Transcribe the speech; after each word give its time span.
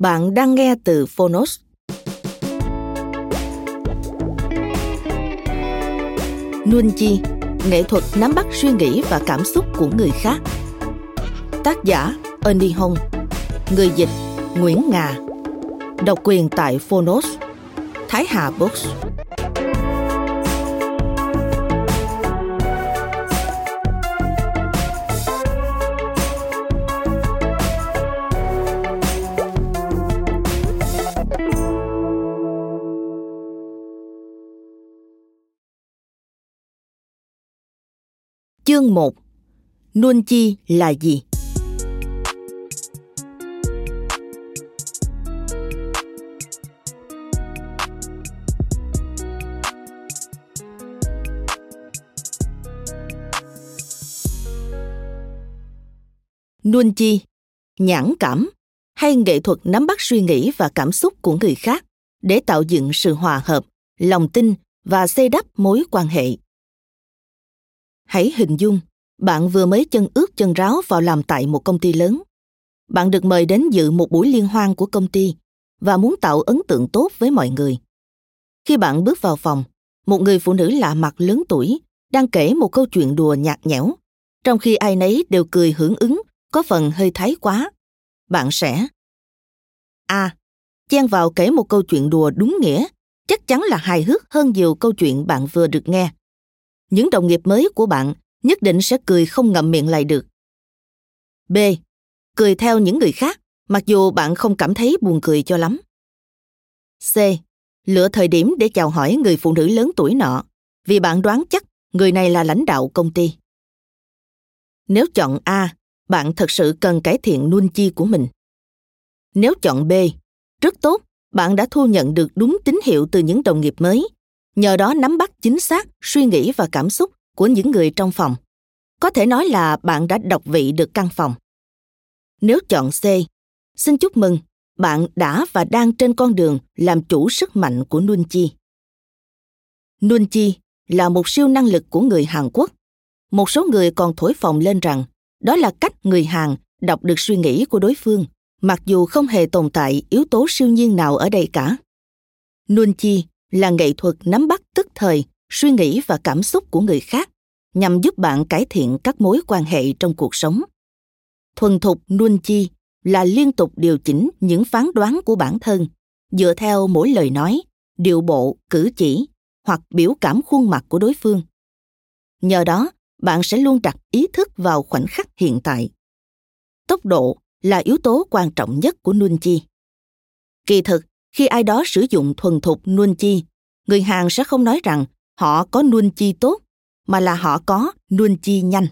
Bạn 0.00 0.34
đang 0.34 0.54
nghe 0.54 0.74
từ 0.84 1.06
Phonos. 1.06 1.58
Nuân 6.66 6.90
chi, 6.96 7.20
nghệ 7.70 7.82
thuật 7.82 8.04
nắm 8.16 8.32
bắt 8.34 8.46
suy 8.52 8.72
nghĩ 8.72 9.02
và 9.10 9.20
cảm 9.26 9.44
xúc 9.44 9.64
của 9.76 9.88
người 9.98 10.10
khác. 10.10 10.38
Tác 11.64 11.84
giả 11.84 12.14
Ernie 12.44 12.72
Hong, 12.72 12.94
người 13.76 13.90
dịch 13.96 14.08
Nguyễn 14.58 14.90
Ngà, 14.90 15.16
độc 16.04 16.18
quyền 16.24 16.48
tại 16.48 16.78
Phonos, 16.78 17.26
Thái 18.08 18.24
Hà 18.28 18.50
Books. 18.50 18.86
Chương 38.70 38.94
1 38.94 39.14
Nuôn 39.94 40.22
chi 40.22 40.56
là 40.66 40.88
gì? 40.90 41.22
Nuôn 56.64 56.92
chi, 56.92 57.20
nhãn 57.78 58.14
cảm 58.20 58.50
hay 58.94 59.16
nghệ 59.16 59.40
thuật 59.40 59.58
nắm 59.64 59.86
bắt 59.86 60.00
suy 60.00 60.20
nghĩ 60.20 60.50
và 60.56 60.68
cảm 60.74 60.92
xúc 60.92 61.14
của 61.22 61.38
người 61.40 61.54
khác 61.54 61.84
để 62.22 62.40
tạo 62.40 62.62
dựng 62.62 62.90
sự 62.92 63.14
hòa 63.14 63.42
hợp, 63.44 63.64
lòng 63.98 64.28
tin 64.28 64.54
và 64.84 65.06
xây 65.06 65.28
đắp 65.28 65.44
mối 65.56 65.84
quan 65.90 66.06
hệ 66.06 66.36
Hãy 68.10 68.32
hình 68.36 68.56
dung, 68.60 68.80
bạn 69.18 69.48
vừa 69.48 69.66
mới 69.66 69.84
chân 69.84 70.08
ướt 70.14 70.26
chân 70.36 70.52
ráo 70.52 70.80
vào 70.88 71.00
làm 71.00 71.22
tại 71.22 71.46
một 71.46 71.64
công 71.64 71.78
ty 71.78 71.92
lớn. 71.92 72.22
Bạn 72.88 73.10
được 73.10 73.24
mời 73.24 73.46
đến 73.46 73.70
dự 73.70 73.90
một 73.90 74.10
buổi 74.10 74.28
liên 74.28 74.46
hoan 74.46 74.74
của 74.74 74.86
công 74.86 75.08
ty 75.08 75.34
và 75.80 75.96
muốn 75.96 76.14
tạo 76.20 76.40
ấn 76.40 76.60
tượng 76.68 76.88
tốt 76.88 77.12
với 77.18 77.30
mọi 77.30 77.50
người. 77.50 77.78
Khi 78.64 78.76
bạn 78.76 79.04
bước 79.04 79.22
vào 79.22 79.36
phòng, 79.36 79.64
một 80.06 80.22
người 80.22 80.38
phụ 80.38 80.52
nữ 80.52 80.70
lạ 80.70 80.94
mặt 80.94 81.14
lớn 81.18 81.42
tuổi 81.48 81.80
đang 82.12 82.28
kể 82.28 82.54
một 82.54 82.68
câu 82.68 82.86
chuyện 82.86 83.16
đùa 83.16 83.34
nhạt 83.34 83.66
nhẽo, 83.66 83.94
trong 84.44 84.58
khi 84.58 84.74
ai 84.74 84.96
nấy 84.96 85.24
đều 85.30 85.44
cười 85.50 85.72
hưởng 85.72 85.94
ứng, 85.96 86.22
có 86.52 86.62
phần 86.62 86.90
hơi 86.90 87.10
thái 87.14 87.36
quá. 87.40 87.70
Bạn 88.30 88.48
sẽ 88.50 88.86
A. 90.06 90.36
chen 90.88 91.06
vào 91.06 91.30
kể 91.30 91.50
một 91.50 91.68
câu 91.68 91.82
chuyện 91.82 92.10
đùa 92.10 92.30
đúng 92.30 92.56
nghĩa, 92.60 92.86
chắc 93.28 93.46
chắn 93.46 93.62
là 93.62 93.76
hài 93.76 94.02
hước 94.02 94.22
hơn 94.30 94.52
nhiều 94.52 94.74
câu 94.74 94.92
chuyện 94.92 95.26
bạn 95.26 95.46
vừa 95.46 95.66
được 95.66 95.88
nghe 95.88 96.10
những 96.90 97.10
đồng 97.10 97.26
nghiệp 97.26 97.40
mới 97.44 97.68
của 97.74 97.86
bạn 97.86 98.14
nhất 98.42 98.62
định 98.62 98.82
sẽ 98.82 98.96
cười 99.06 99.26
không 99.26 99.52
ngậm 99.52 99.70
miệng 99.70 99.88
lại 99.88 100.04
được. 100.04 100.26
B. 101.48 101.56
Cười 102.36 102.54
theo 102.54 102.78
những 102.78 102.98
người 102.98 103.12
khác, 103.12 103.40
mặc 103.68 103.86
dù 103.86 104.10
bạn 104.10 104.34
không 104.34 104.56
cảm 104.56 104.74
thấy 104.74 104.96
buồn 105.00 105.20
cười 105.22 105.42
cho 105.42 105.56
lắm. 105.56 105.80
C. 107.14 107.16
Lựa 107.86 108.08
thời 108.08 108.28
điểm 108.28 108.54
để 108.58 108.68
chào 108.68 108.90
hỏi 108.90 109.16
người 109.24 109.36
phụ 109.36 109.52
nữ 109.52 109.68
lớn 109.68 109.90
tuổi 109.96 110.14
nọ, 110.14 110.44
vì 110.86 111.00
bạn 111.00 111.22
đoán 111.22 111.42
chắc 111.50 111.64
người 111.92 112.12
này 112.12 112.30
là 112.30 112.44
lãnh 112.44 112.64
đạo 112.64 112.90
công 112.94 113.12
ty. 113.12 113.34
Nếu 114.88 115.06
chọn 115.14 115.38
A, 115.44 115.74
bạn 116.08 116.32
thật 116.36 116.50
sự 116.50 116.76
cần 116.80 117.00
cải 117.00 117.18
thiện 117.18 117.50
nuôn 117.50 117.68
chi 117.68 117.90
của 117.90 118.04
mình. 118.04 118.26
Nếu 119.34 119.54
chọn 119.62 119.88
B, 119.88 119.92
rất 120.60 120.74
tốt, 120.80 121.02
bạn 121.32 121.56
đã 121.56 121.66
thu 121.70 121.86
nhận 121.86 122.14
được 122.14 122.28
đúng 122.34 122.58
tín 122.64 122.80
hiệu 122.84 123.06
từ 123.12 123.20
những 123.20 123.42
đồng 123.42 123.60
nghiệp 123.60 123.74
mới 123.78 124.08
nhờ 124.56 124.76
đó 124.76 124.94
nắm 124.94 125.18
bắt 125.18 125.30
chính 125.42 125.60
xác 125.60 125.88
suy 126.00 126.24
nghĩ 126.24 126.52
và 126.56 126.68
cảm 126.72 126.90
xúc 126.90 127.10
của 127.36 127.46
những 127.46 127.70
người 127.70 127.90
trong 127.90 128.12
phòng. 128.12 128.36
Có 129.00 129.10
thể 129.10 129.26
nói 129.26 129.48
là 129.48 129.76
bạn 129.82 130.08
đã 130.08 130.18
đọc 130.18 130.42
vị 130.44 130.72
được 130.72 130.94
căn 130.94 131.08
phòng. 131.14 131.34
Nếu 132.40 132.58
chọn 132.68 132.90
c, 132.90 133.04
xin 133.76 133.98
chúc 133.98 134.16
mừng, 134.16 134.38
bạn 134.78 135.06
đã 135.16 135.46
và 135.52 135.64
đang 135.64 135.92
trên 135.92 136.14
con 136.14 136.34
đường 136.34 136.58
làm 136.76 137.02
chủ 137.02 137.30
sức 137.30 137.56
mạnh 137.56 137.84
của 137.88 138.00
nuân 138.00 138.24
chi. 138.24 138.52
Nuân 140.02 140.26
chi 140.26 140.54
là 140.88 141.08
một 141.08 141.28
siêu 141.28 141.48
năng 141.48 141.66
lực 141.66 141.84
của 141.90 142.00
người 142.00 142.24
hàn 142.24 142.48
quốc. 142.52 142.70
Một 143.30 143.50
số 143.50 143.64
người 143.64 143.90
còn 143.90 144.16
thổi 144.16 144.34
phồng 144.34 144.58
lên 144.58 144.80
rằng 144.80 145.04
đó 145.40 145.56
là 145.56 145.72
cách 145.80 146.06
người 146.06 146.24
hàn 146.24 146.56
đọc 146.80 147.04
được 147.04 147.18
suy 147.18 147.36
nghĩ 147.36 147.64
của 147.64 147.78
đối 147.78 147.94
phương, 147.94 148.24
mặc 148.60 148.82
dù 148.84 149.06
không 149.06 149.26
hề 149.26 149.46
tồn 149.46 149.70
tại 149.70 150.02
yếu 150.10 150.24
tố 150.30 150.46
siêu 150.48 150.68
nhiên 150.68 150.96
nào 150.96 151.16
ở 151.16 151.28
đây 151.28 151.48
cả. 151.52 151.76
Nuân 152.68 152.94
chi 152.94 153.24
là 153.50 153.70
nghệ 153.70 153.92
thuật 153.92 154.16
nắm 154.24 154.48
bắt 154.48 154.62
tức 154.74 154.86
thời, 154.94 155.24
suy 155.50 155.70
nghĩ 155.70 156.00
và 156.06 156.18
cảm 156.24 156.42
xúc 156.42 156.70
của 156.70 156.80
người 156.80 157.00
khác, 157.00 157.30
nhằm 157.74 158.00
giúp 158.00 158.18
bạn 158.18 158.44
cải 158.44 158.66
thiện 158.70 158.98
các 159.04 159.20
mối 159.20 159.40
quan 159.46 159.64
hệ 159.64 159.92
trong 159.92 160.16
cuộc 160.16 160.34
sống. 160.34 160.62
Thuần 161.56 161.80
thục 161.80 162.10
nuôn 162.10 162.38
chi 162.38 162.68
là 163.04 163.24
liên 163.24 163.52
tục 163.52 163.72
điều 163.76 163.98
chỉnh 163.98 164.30
những 164.40 164.64
phán 164.64 164.86
đoán 164.94 165.20
của 165.24 165.36
bản 165.36 165.58
thân, 165.58 165.86
dựa 166.30 166.54
theo 166.54 166.86
mỗi 166.86 167.08
lời 167.08 167.30
nói, 167.30 167.60
điệu 167.98 168.20
bộ, 168.20 168.56
cử 168.70 168.90
chỉ, 168.96 169.26
hoặc 169.66 169.80
biểu 169.90 170.14
cảm 170.20 170.42
khuôn 170.42 170.70
mặt 170.70 170.84
của 170.88 170.98
đối 170.98 171.14
phương. 171.14 171.42
Nhờ 172.42 172.64
đó, 172.64 172.90
bạn 173.22 173.40
sẽ 173.42 173.58
luôn 173.58 173.82
đặt 173.82 173.96
ý 174.10 174.26
thức 174.32 174.48
vào 174.56 174.82
khoảnh 174.82 175.06
khắc 175.08 175.28
hiện 175.36 175.60
tại. 175.64 175.90
Tốc 176.88 177.04
độ 177.04 177.36
là 177.62 177.78
yếu 177.78 177.98
tố 178.02 178.26
quan 178.30 178.50
trọng 178.50 178.80
nhất 178.80 178.96
của 179.02 179.12
nuôn 179.12 179.38
chi. 179.38 179.62
Kỳ 180.66 180.82
thực 180.82 181.04
khi 181.32 181.46
ai 181.46 181.62
đó 181.62 181.82
sử 181.86 182.06
dụng 182.10 182.34
thuần 182.36 182.60
thục 182.60 182.88
nuân 182.88 183.14
chi, 183.14 183.44
người 183.86 184.02
hàn 184.02 184.26
sẽ 184.30 184.44
không 184.44 184.64
nói 184.64 184.80
rằng 184.84 185.04
họ 185.40 185.64
có 185.64 185.82
nuân 185.82 186.10
chi 186.10 186.32
tốt, 186.32 186.62
mà 187.06 187.20
là 187.20 187.34
họ 187.34 187.58
có 187.66 187.92
nuân 188.10 188.36
chi 188.36 188.62
nhanh. 188.62 188.86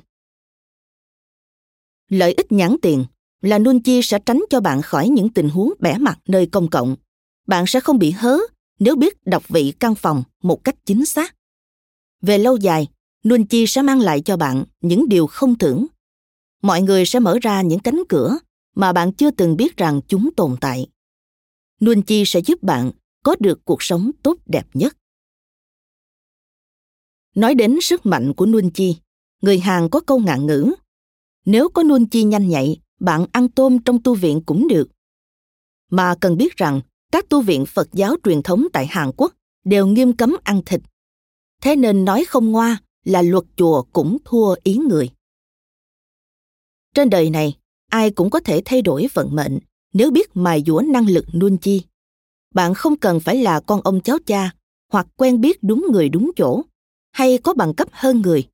Lợi 2.09 2.33
ích 2.33 2.53
nhãn 2.53 2.77
tiền 2.83 3.05
là 3.41 3.59
nuân 3.59 3.83
chi 3.83 4.01
sẽ 4.03 4.19
tránh 4.19 4.41
cho 4.51 4.61
bạn 4.61 4.83
khỏi 4.83 5.09
những 5.09 5.29
tình 5.29 5.49
huống 5.49 5.73
bẻ 5.79 5.99
mặt 5.99 6.19
nơi 6.29 6.47
công 6.47 6.71
cộng. 6.71 6.97
Bạn 7.47 7.67
sẽ 7.67 7.81
không 7.81 7.99
bị 7.99 8.11
hớ 8.11 8.39
nếu 8.79 8.97
biết 8.97 9.27
đọc 9.27 9.49
vị 9.49 9.73
căn 9.81 9.95
phòng 9.95 10.23
một 10.43 10.65
cách 10.65 10.77
chính 10.85 11.07
xác. 11.07 11.35
Về 12.23 12.39
lâu 12.39 12.57
dài 12.57 12.87
nuân 13.25 13.47
chi 13.47 13.67
sẽ 13.67 13.83
mang 13.83 14.01
lại 14.01 14.21
cho 14.21 14.37
bạn 14.37 14.65
những 14.81 15.09
điều 15.09 15.27
không 15.27 15.59
tưởng 15.59 15.87
mọi 16.63 16.83
người 16.83 17.05
sẽ 17.07 17.21
mở 17.21 17.39
ra 17.43 17.63
những 17.63 17.81
cánh 17.81 18.03
cửa 18.09 18.39
mà 18.75 18.93
bạn 18.93 19.13
chưa 19.13 19.31
từng 19.31 19.57
biết 19.57 19.77
rằng 19.77 20.01
chúng 20.09 20.31
tồn 20.37 20.57
tại 20.61 20.87
nuân 21.81 22.03
chi 22.03 22.23
sẽ 22.27 22.41
giúp 22.41 22.63
bạn 22.63 22.91
có 23.25 23.37
được 23.41 23.65
cuộc 23.65 23.83
sống 23.83 24.11
tốt 24.23 24.37
đẹp 24.47 24.67
nhất 24.75 24.97
nói 27.35 27.55
đến 27.55 27.79
sức 27.83 28.07
mạnh 28.07 28.33
của 28.37 28.47
nuân 28.47 28.71
chi 28.71 28.97
người 29.43 29.59
hàn 29.59 29.89
có 29.89 30.01
câu 30.01 30.19
ngạn 30.19 30.47
ngữ 30.47 30.75
nếu 31.45 31.69
có 31.69 31.83
nuân 31.83 32.07
chi 32.07 32.25
nhanh 32.25 32.49
nhạy 32.49 32.81
bạn 33.01 33.27
ăn 33.33 33.49
tôm 33.49 33.79
trong 33.83 34.03
tu 34.03 34.15
viện 34.15 34.43
cũng 34.47 34.69
được 34.69 34.89
mà 35.91 36.15
cần 36.21 36.37
biết 36.37 36.57
rằng 36.57 36.81
các 37.13 37.29
tu 37.29 37.43
viện 37.43 37.67
Phật 37.67 37.89
giáo 37.93 38.17
truyền 38.25 38.43
thống 38.43 38.67
tại 38.73 38.87
Hàn 38.87 39.11
Quốc 39.17 39.33
đều 39.65 39.87
nghiêm 39.87 40.13
cấm 40.13 40.37
ăn 40.45 40.63
thịt. 40.67 40.81
Thế 41.63 41.77
nên 41.77 42.05
nói 42.05 42.25
không 42.29 42.53
ngoa 42.53 42.81
là 43.05 43.23
luật 43.23 43.45
chùa 43.57 43.83
cũng 43.93 44.19
thua 44.25 44.55
ý 44.63 44.77
người. 44.77 45.11
Trên 46.95 47.11
đời 47.11 47.31
này, 47.31 47.59
ai 47.91 48.11
cũng 48.11 48.31
có 48.31 48.41
thể 48.41 48.63
thay 48.65 48.83
đổi 48.83 49.07
vận 49.15 49.29
mệnh 49.37 49.59
nếu 49.99 50.11
biết 50.11 50.37
mài 50.37 50.63
dũa 50.67 50.81
năng 50.81 51.09
lực 51.09 51.25
nuôn 51.33 51.57
chi. 51.57 51.83
Bạn 52.55 52.75
không 52.75 52.97
cần 52.97 53.21
phải 53.21 53.37
là 53.37 53.61
con 53.61 53.81
ông 53.81 54.01
cháu 54.01 54.19
cha 54.27 54.51
hoặc 54.93 55.07
quen 55.17 55.41
biết 55.41 55.63
đúng 55.63 55.87
người 55.93 56.09
đúng 56.09 56.31
chỗ 56.37 56.63
hay 57.13 57.39
có 57.39 57.55
bằng 57.55 57.75
cấp 57.75 57.89
hơn 57.93 58.21
người. 58.21 58.49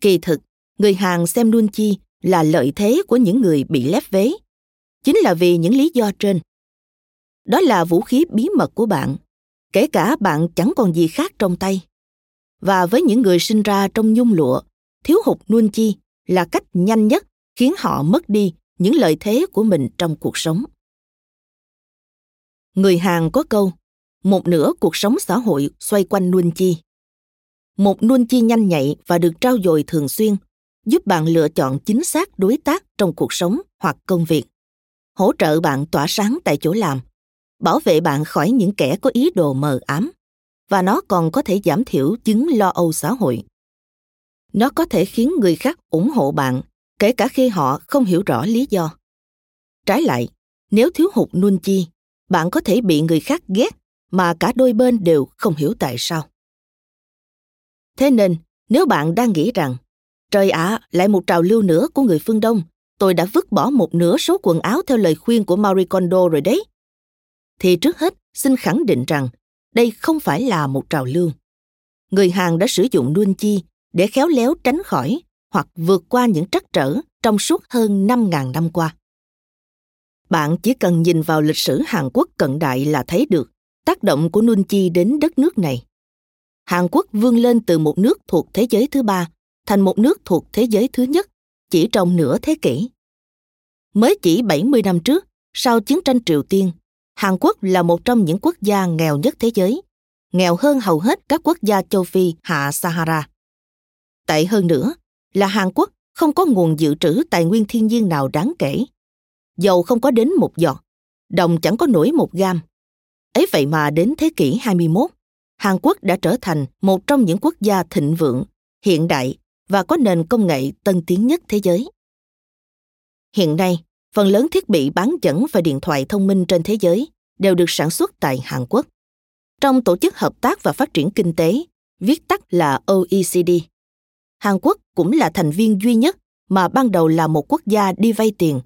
Kỳ 0.00 0.18
thực, 0.18 0.40
người 0.78 0.94
Hàn 0.94 1.26
xem 1.26 1.50
nuôn 1.50 1.68
chi 1.68 1.98
là 2.22 2.42
lợi 2.42 2.72
thế 2.76 3.02
của 3.08 3.16
những 3.16 3.40
người 3.40 3.64
bị 3.64 3.84
lép 3.84 4.02
vế. 4.10 4.32
Chính 5.04 5.16
là 5.16 5.34
vì 5.34 5.56
những 5.56 5.74
lý 5.74 5.90
do 5.94 6.10
trên. 6.18 6.40
Đó 7.44 7.60
là 7.60 7.84
vũ 7.84 8.00
khí 8.00 8.24
bí 8.32 8.48
mật 8.56 8.74
của 8.74 8.86
bạn, 8.86 9.16
kể 9.72 9.86
cả 9.86 10.16
bạn 10.20 10.48
chẳng 10.54 10.72
còn 10.76 10.94
gì 10.94 11.08
khác 11.08 11.32
trong 11.38 11.56
tay. 11.56 11.80
Và 12.60 12.86
với 12.86 13.02
những 13.02 13.22
người 13.22 13.38
sinh 13.38 13.62
ra 13.62 13.88
trong 13.88 14.12
nhung 14.12 14.32
lụa, 14.32 14.60
thiếu 15.04 15.18
hụt 15.24 15.38
nuôn 15.48 15.68
chi 15.68 15.96
là 16.26 16.44
cách 16.44 16.64
nhanh 16.72 17.08
nhất 17.08 17.26
khiến 17.56 17.74
họ 17.78 18.02
mất 18.02 18.28
đi 18.28 18.54
những 18.78 18.94
lợi 18.94 19.16
thế 19.20 19.46
của 19.52 19.62
mình 19.62 19.88
trong 19.98 20.16
cuộc 20.16 20.38
sống. 20.38 20.64
Người 22.74 22.98
Hàn 22.98 23.30
có 23.30 23.44
câu, 23.48 23.72
một 24.24 24.48
nửa 24.48 24.72
cuộc 24.80 24.96
sống 24.96 25.18
xã 25.18 25.38
hội 25.38 25.70
xoay 25.80 26.04
quanh 26.04 26.30
nuôn 26.30 26.50
chi. 26.50 26.76
Một 27.76 28.02
nuôn 28.02 28.26
chi 28.26 28.40
nhanh 28.40 28.68
nhạy 28.68 28.96
và 29.06 29.18
được 29.18 29.32
trao 29.40 29.56
dồi 29.64 29.84
thường 29.86 30.08
xuyên 30.08 30.36
giúp 30.86 31.06
bạn 31.06 31.26
lựa 31.26 31.48
chọn 31.48 31.78
chính 31.78 32.04
xác 32.04 32.38
đối 32.38 32.58
tác 32.64 32.84
trong 32.98 33.14
cuộc 33.14 33.32
sống 33.32 33.60
hoặc 33.82 33.96
công 34.06 34.24
việc 34.24 34.44
hỗ 35.14 35.32
trợ 35.38 35.60
bạn 35.60 35.86
tỏa 35.86 36.06
sáng 36.08 36.38
tại 36.44 36.56
chỗ 36.60 36.72
làm 36.72 37.00
bảo 37.62 37.80
vệ 37.84 38.00
bạn 38.00 38.24
khỏi 38.24 38.50
những 38.50 38.72
kẻ 38.72 38.96
có 39.00 39.10
ý 39.12 39.30
đồ 39.34 39.54
mờ 39.54 39.80
ám 39.86 40.10
và 40.68 40.82
nó 40.82 41.00
còn 41.08 41.30
có 41.32 41.42
thể 41.42 41.60
giảm 41.64 41.84
thiểu 41.84 42.16
chứng 42.24 42.48
lo 42.56 42.68
âu 42.68 42.92
xã 42.92 43.12
hội 43.12 43.44
nó 44.52 44.70
có 44.70 44.84
thể 44.84 45.04
khiến 45.04 45.32
người 45.40 45.56
khác 45.56 45.78
ủng 45.90 46.10
hộ 46.10 46.32
bạn 46.32 46.62
kể 46.98 47.12
cả 47.12 47.28
khi 47.28 47.48
họ 47.48 47.80
không 47.86 48.04
hiểu 48.04 48.22
rõ 48.26 48.46
lý 48.46 48.66
do 48.70 48.96
trái 49.86 50.02
lại 50.02 50.28
nếu 50.70 50.90
thiếu 50.94 51.08
hụt 51.12 51.34
nuôn 51.34 51.58
chi 51.58 51.86
bạn 52.28 52.50
có 52.50 52.60
thể 52.60 52.80
bị 52.80 53.00
người 53.00 53.20
khác 53.20 53.42
ghét 53.48 53.76
mà 54.10 54.34
cả 54.40 54.52
đôi 54.54 54.72
bên 54.72 55.04
đều 55.04 55.28
không 55.36 55.54
hiểu 55.56 55.74
tại 55.78 55.96
sao 55.98 56.28
thế 57.98 58.10
nên 58.10 58.36
nếu 58.68 58.86
bạn 58.86 59.14
đang 59.14 59.32
nghĩ 59.32 59.52
rằng 59.54 59.76
trời 60.30 60.50
ạ 60.50 60.66
à, 60.66 60.80
lại 60.90 61.08
một 61.08 61.26
trào 61.26 61.42
lưu 61.42 61.62
nữa 61.62 61.88
của 61.94 62.02
người 62.02 62.18
phương 62.18 62.40
đông 62.40 62.62
tôi 62.98 63.14
đã 63.14 63.26
vứt 63.32 63.52
bỏ 63.52 63.70
một 63.70 63.94
nửa 63.94 64.16
số 64.16 64.38
quần 64.42 64.60
áo 64.60 64.82
theo 64.86 64.98
lời 64.98 65.14
khuyên 65.14 65.44
của 65.44 65.56
Marie 65.56 65.84
Kondo 65.84 66.28
rồi 66.28 66.40
đấy. 66.40 66.64
Thì 67.58 67.76
trước 67.76 67.98
hết, 67.98 68.14
xin 68.34 68.56
khẳng 68.56 68.86
định 68.86 69.04
rằng 69.06 69.28
đây 69.74 69.90
không 69.90 70.20
phải 70.20 70.42
là 70.42 70.66
một 70.66 70.90
trào 70.90 71.04
lưu. 71.04 71.30
Người 72.10 72.30
Hàn 72.30 72.58
đã 72.58 72.66
sử 72.66 72.86
dụng 72.92 73.12
nuôn 73.12 73.34
chi 73.34 73.62
để 73.92 74.06
khéo 74.06 74.28
léo 74.28 74.54
tránh 74.64 74.82
khỏi 74.84 75.20
hoặc 75.50 75.68
vượt 75.76 76.04
qua 76.08 76.26
những 76.26 76.46
trắc 76.52 76.72
trở 76.72 76.96
trong 77.22 77.38
suốt 77.38 77.64
hơn 77.68 78.06
5.000 78.06 78.52
năm 78.52 78.70
qua. 78.70 78.96
Bạn 80.30 80.56
chỉ 80.62 80.74
cần 80.74 81.02
nhìn 81.02 81.22
vào 81.22 81.42
lịch 81.42 81.58
sử 81.58 81.82
Hàn 81.86 82.08
Quốc 82.12 82.28
cận 82.36 82.58
đại 82.58 82.84
là 82.84 83.04
thấy 83.08 83.26
được 83.30 83.52
tác 83.84 84.02
động 84.02 84.30
của 84.30 84.42
Nun 84.42 84.64
chi 84.64 84.88
đến 84.88 85.18
đất 85.20 85.38
nước 85.38 85.58
này. 85.58 85.84
Hàn 86.64 86.88
Quốc 86.90 87.06
vươn 87.12 87.36
lên 87.36 87.60
từ 87.60 87.78
một 87.78 87.98
nước 87.98 88.18
thuộc 88.26 88.48
thế 88.54 88.66
giới 88.70 88.88
thứ 88.90 89.02
ba 89.02 89.28
thành 89.66 89.80
một 89.80 89.98
nước 89.98 90.20
thuộc 90.24 90.46
thế 90.52 90.62
giới 90.62 90.88
thứ 90.92 91.02
nhất 91.02 91.30
chỉ 91.70 91.88
trong 91.92 92.16
nửa 92.16 92.38
thế 92.38 92.54
kỷ. 92.62 92.88
Mới 93.94 94.18
chỉ 94.22 94.42
70 94.42 94.82
năm 94.82 95.00
trước, 95.00 95.26
sau 95.54 95.80
chiến 95.80 95.98
tranh 96.04 96.24
Triều 96.24 96.42
Tiên, 96.42 96.72
Hàn 97.14 97.36
Quốc 97.40 97.62
là 97.62 97.82
một 97.82 98.04
trong 98.04 98.24
những 98.24 98.38
quốc 98.42 98.54
gia 98.60 98.86
nghèo 98.86 99.18
nhất 99.18 99.34
thế 99.38 99.50
giới, 99.54 99.82
nghèo 100.32 100.56
hơn 100.56 100.80
hầu 100.80 101.00
hết 101.00 101.20
các 101.28 101.40
quốc 101.44 101.58
gia 101.62 101.82
châu 101.82 102.04
Phi 102.04 102.34
hạ 102.42 102.72
Sahara. 102.72 103.28
Tệ 104.26 104.44
hơn 104.44 104.66
nữa 104.66 104.94
là 105.36 105.46
Hàn 105.46 105.68
Quốc 105.74 105.90
không 106.14 106.32
có 106.32 106.44
nguồn 106.46 106.80
dự 106.80 106.94
trữ 106.94 107.22
tài 107.30 107.44
nguyên 107.44 107.64
thiên 107.68 107.86
nhiên 107.86 108.08
nào 108.08 108.28
đáng 108.28 108.52
kể. 108.58 108.84
Dầu 109.56 109.82
không 109.82 110.00
có 110.00 110.10
đến 110.10 110.30
một 110.38 110.56
giọt, 110.56 110.84
đồng 111.28 111.60
chẳng 111.60 111.76
có 111.76 111.86
nổi 111.86 112.12
một 112.12 112.32
gam. 112.32 112.60
Ấy 113.32 113.46
vậy 113.52 113.66
mà 113.66 113.90
đến 113.90 114.14
thế 114.18 114.30
kỷ 114.36 114.58
21, 114.60 115.10
Hàn 115.56 115.76
Quốc 115.82 115.98
đã 116.02 116.16
trở 116.22 116.36
thành 116.40 116.66
một 116.80 117.06
trong 117.06 117.24
những 117.24 117.38
quốc 117.38 117.54
gia 117.60 117.82
thịnh 117.82 118.14
vượng, 118.14 118.44
hiện 118.84 119.08
đại 119.08 119.38
và 119.68 119.82
có 119.82 119.96
nền 119.96 120.26
công 120.26 120.46
nghệ 120.46 120.72
tân 120.84 121.02
tiến 121.06 121.26
nhất 121.26 121.42
thế 121.48 121.60
giới. 121.62 121.90
Hiện 123.36 123.56
nay, 123.56 123.84
phần 124.14 124.28
lớn 124.28 124.46
thiết 124.52 124.68
bị 124.68 124.90
bán 124.90 125.16
dẫn 125.22 125.46
và 125.52 125.60
điện 125.60 125.78
thoại 125.82 126.04
thông 126.08 126.26
minh 126.26 126.44
trên 126.48 126.62
thế 126.62 126.76
giới 126.80 127.08
đều 127.38 127.54
được 127.54 127.70
sản 127.70 127.90
xuất 127.90 128.20
tại 128.20 128.40
Hàn 128.44 128.66
Quốc. 128.68 128.86
Trong 129.60 129.84
Tổ 129.84 129.96
chức 129.96 130.18
Hợp 130.18 130.40
tác 130.40 130.62
và 130.62 130.72
Phát 130.72 130.94
triển 130.94 131.10
Kinh 131.10 131.32
tế, 131.36 131.62
viết 132.00 132.28
tắt 132.28 132.40
là 132.50 132.80
OECD, 132.86 133.50
Hàn 134.46 134.58
Quốc 134.62 134.76
cũng 134.94 135.12
là 135.12 135.30
thành 135.34 135.50
viên 135.50 135.78
duy 135.82 135.94
nhất 135.94 136.16
mà 136.48 136.68
ban 136.68 136.90
đầu 136.90 137.08
là 137.08 137.26
một 137.26 137.52
quốc 137.52 137.60
gia 137.66 137.92
đi 137.92 138.12
vay 138.12 138.32
tiền 138.38 138.60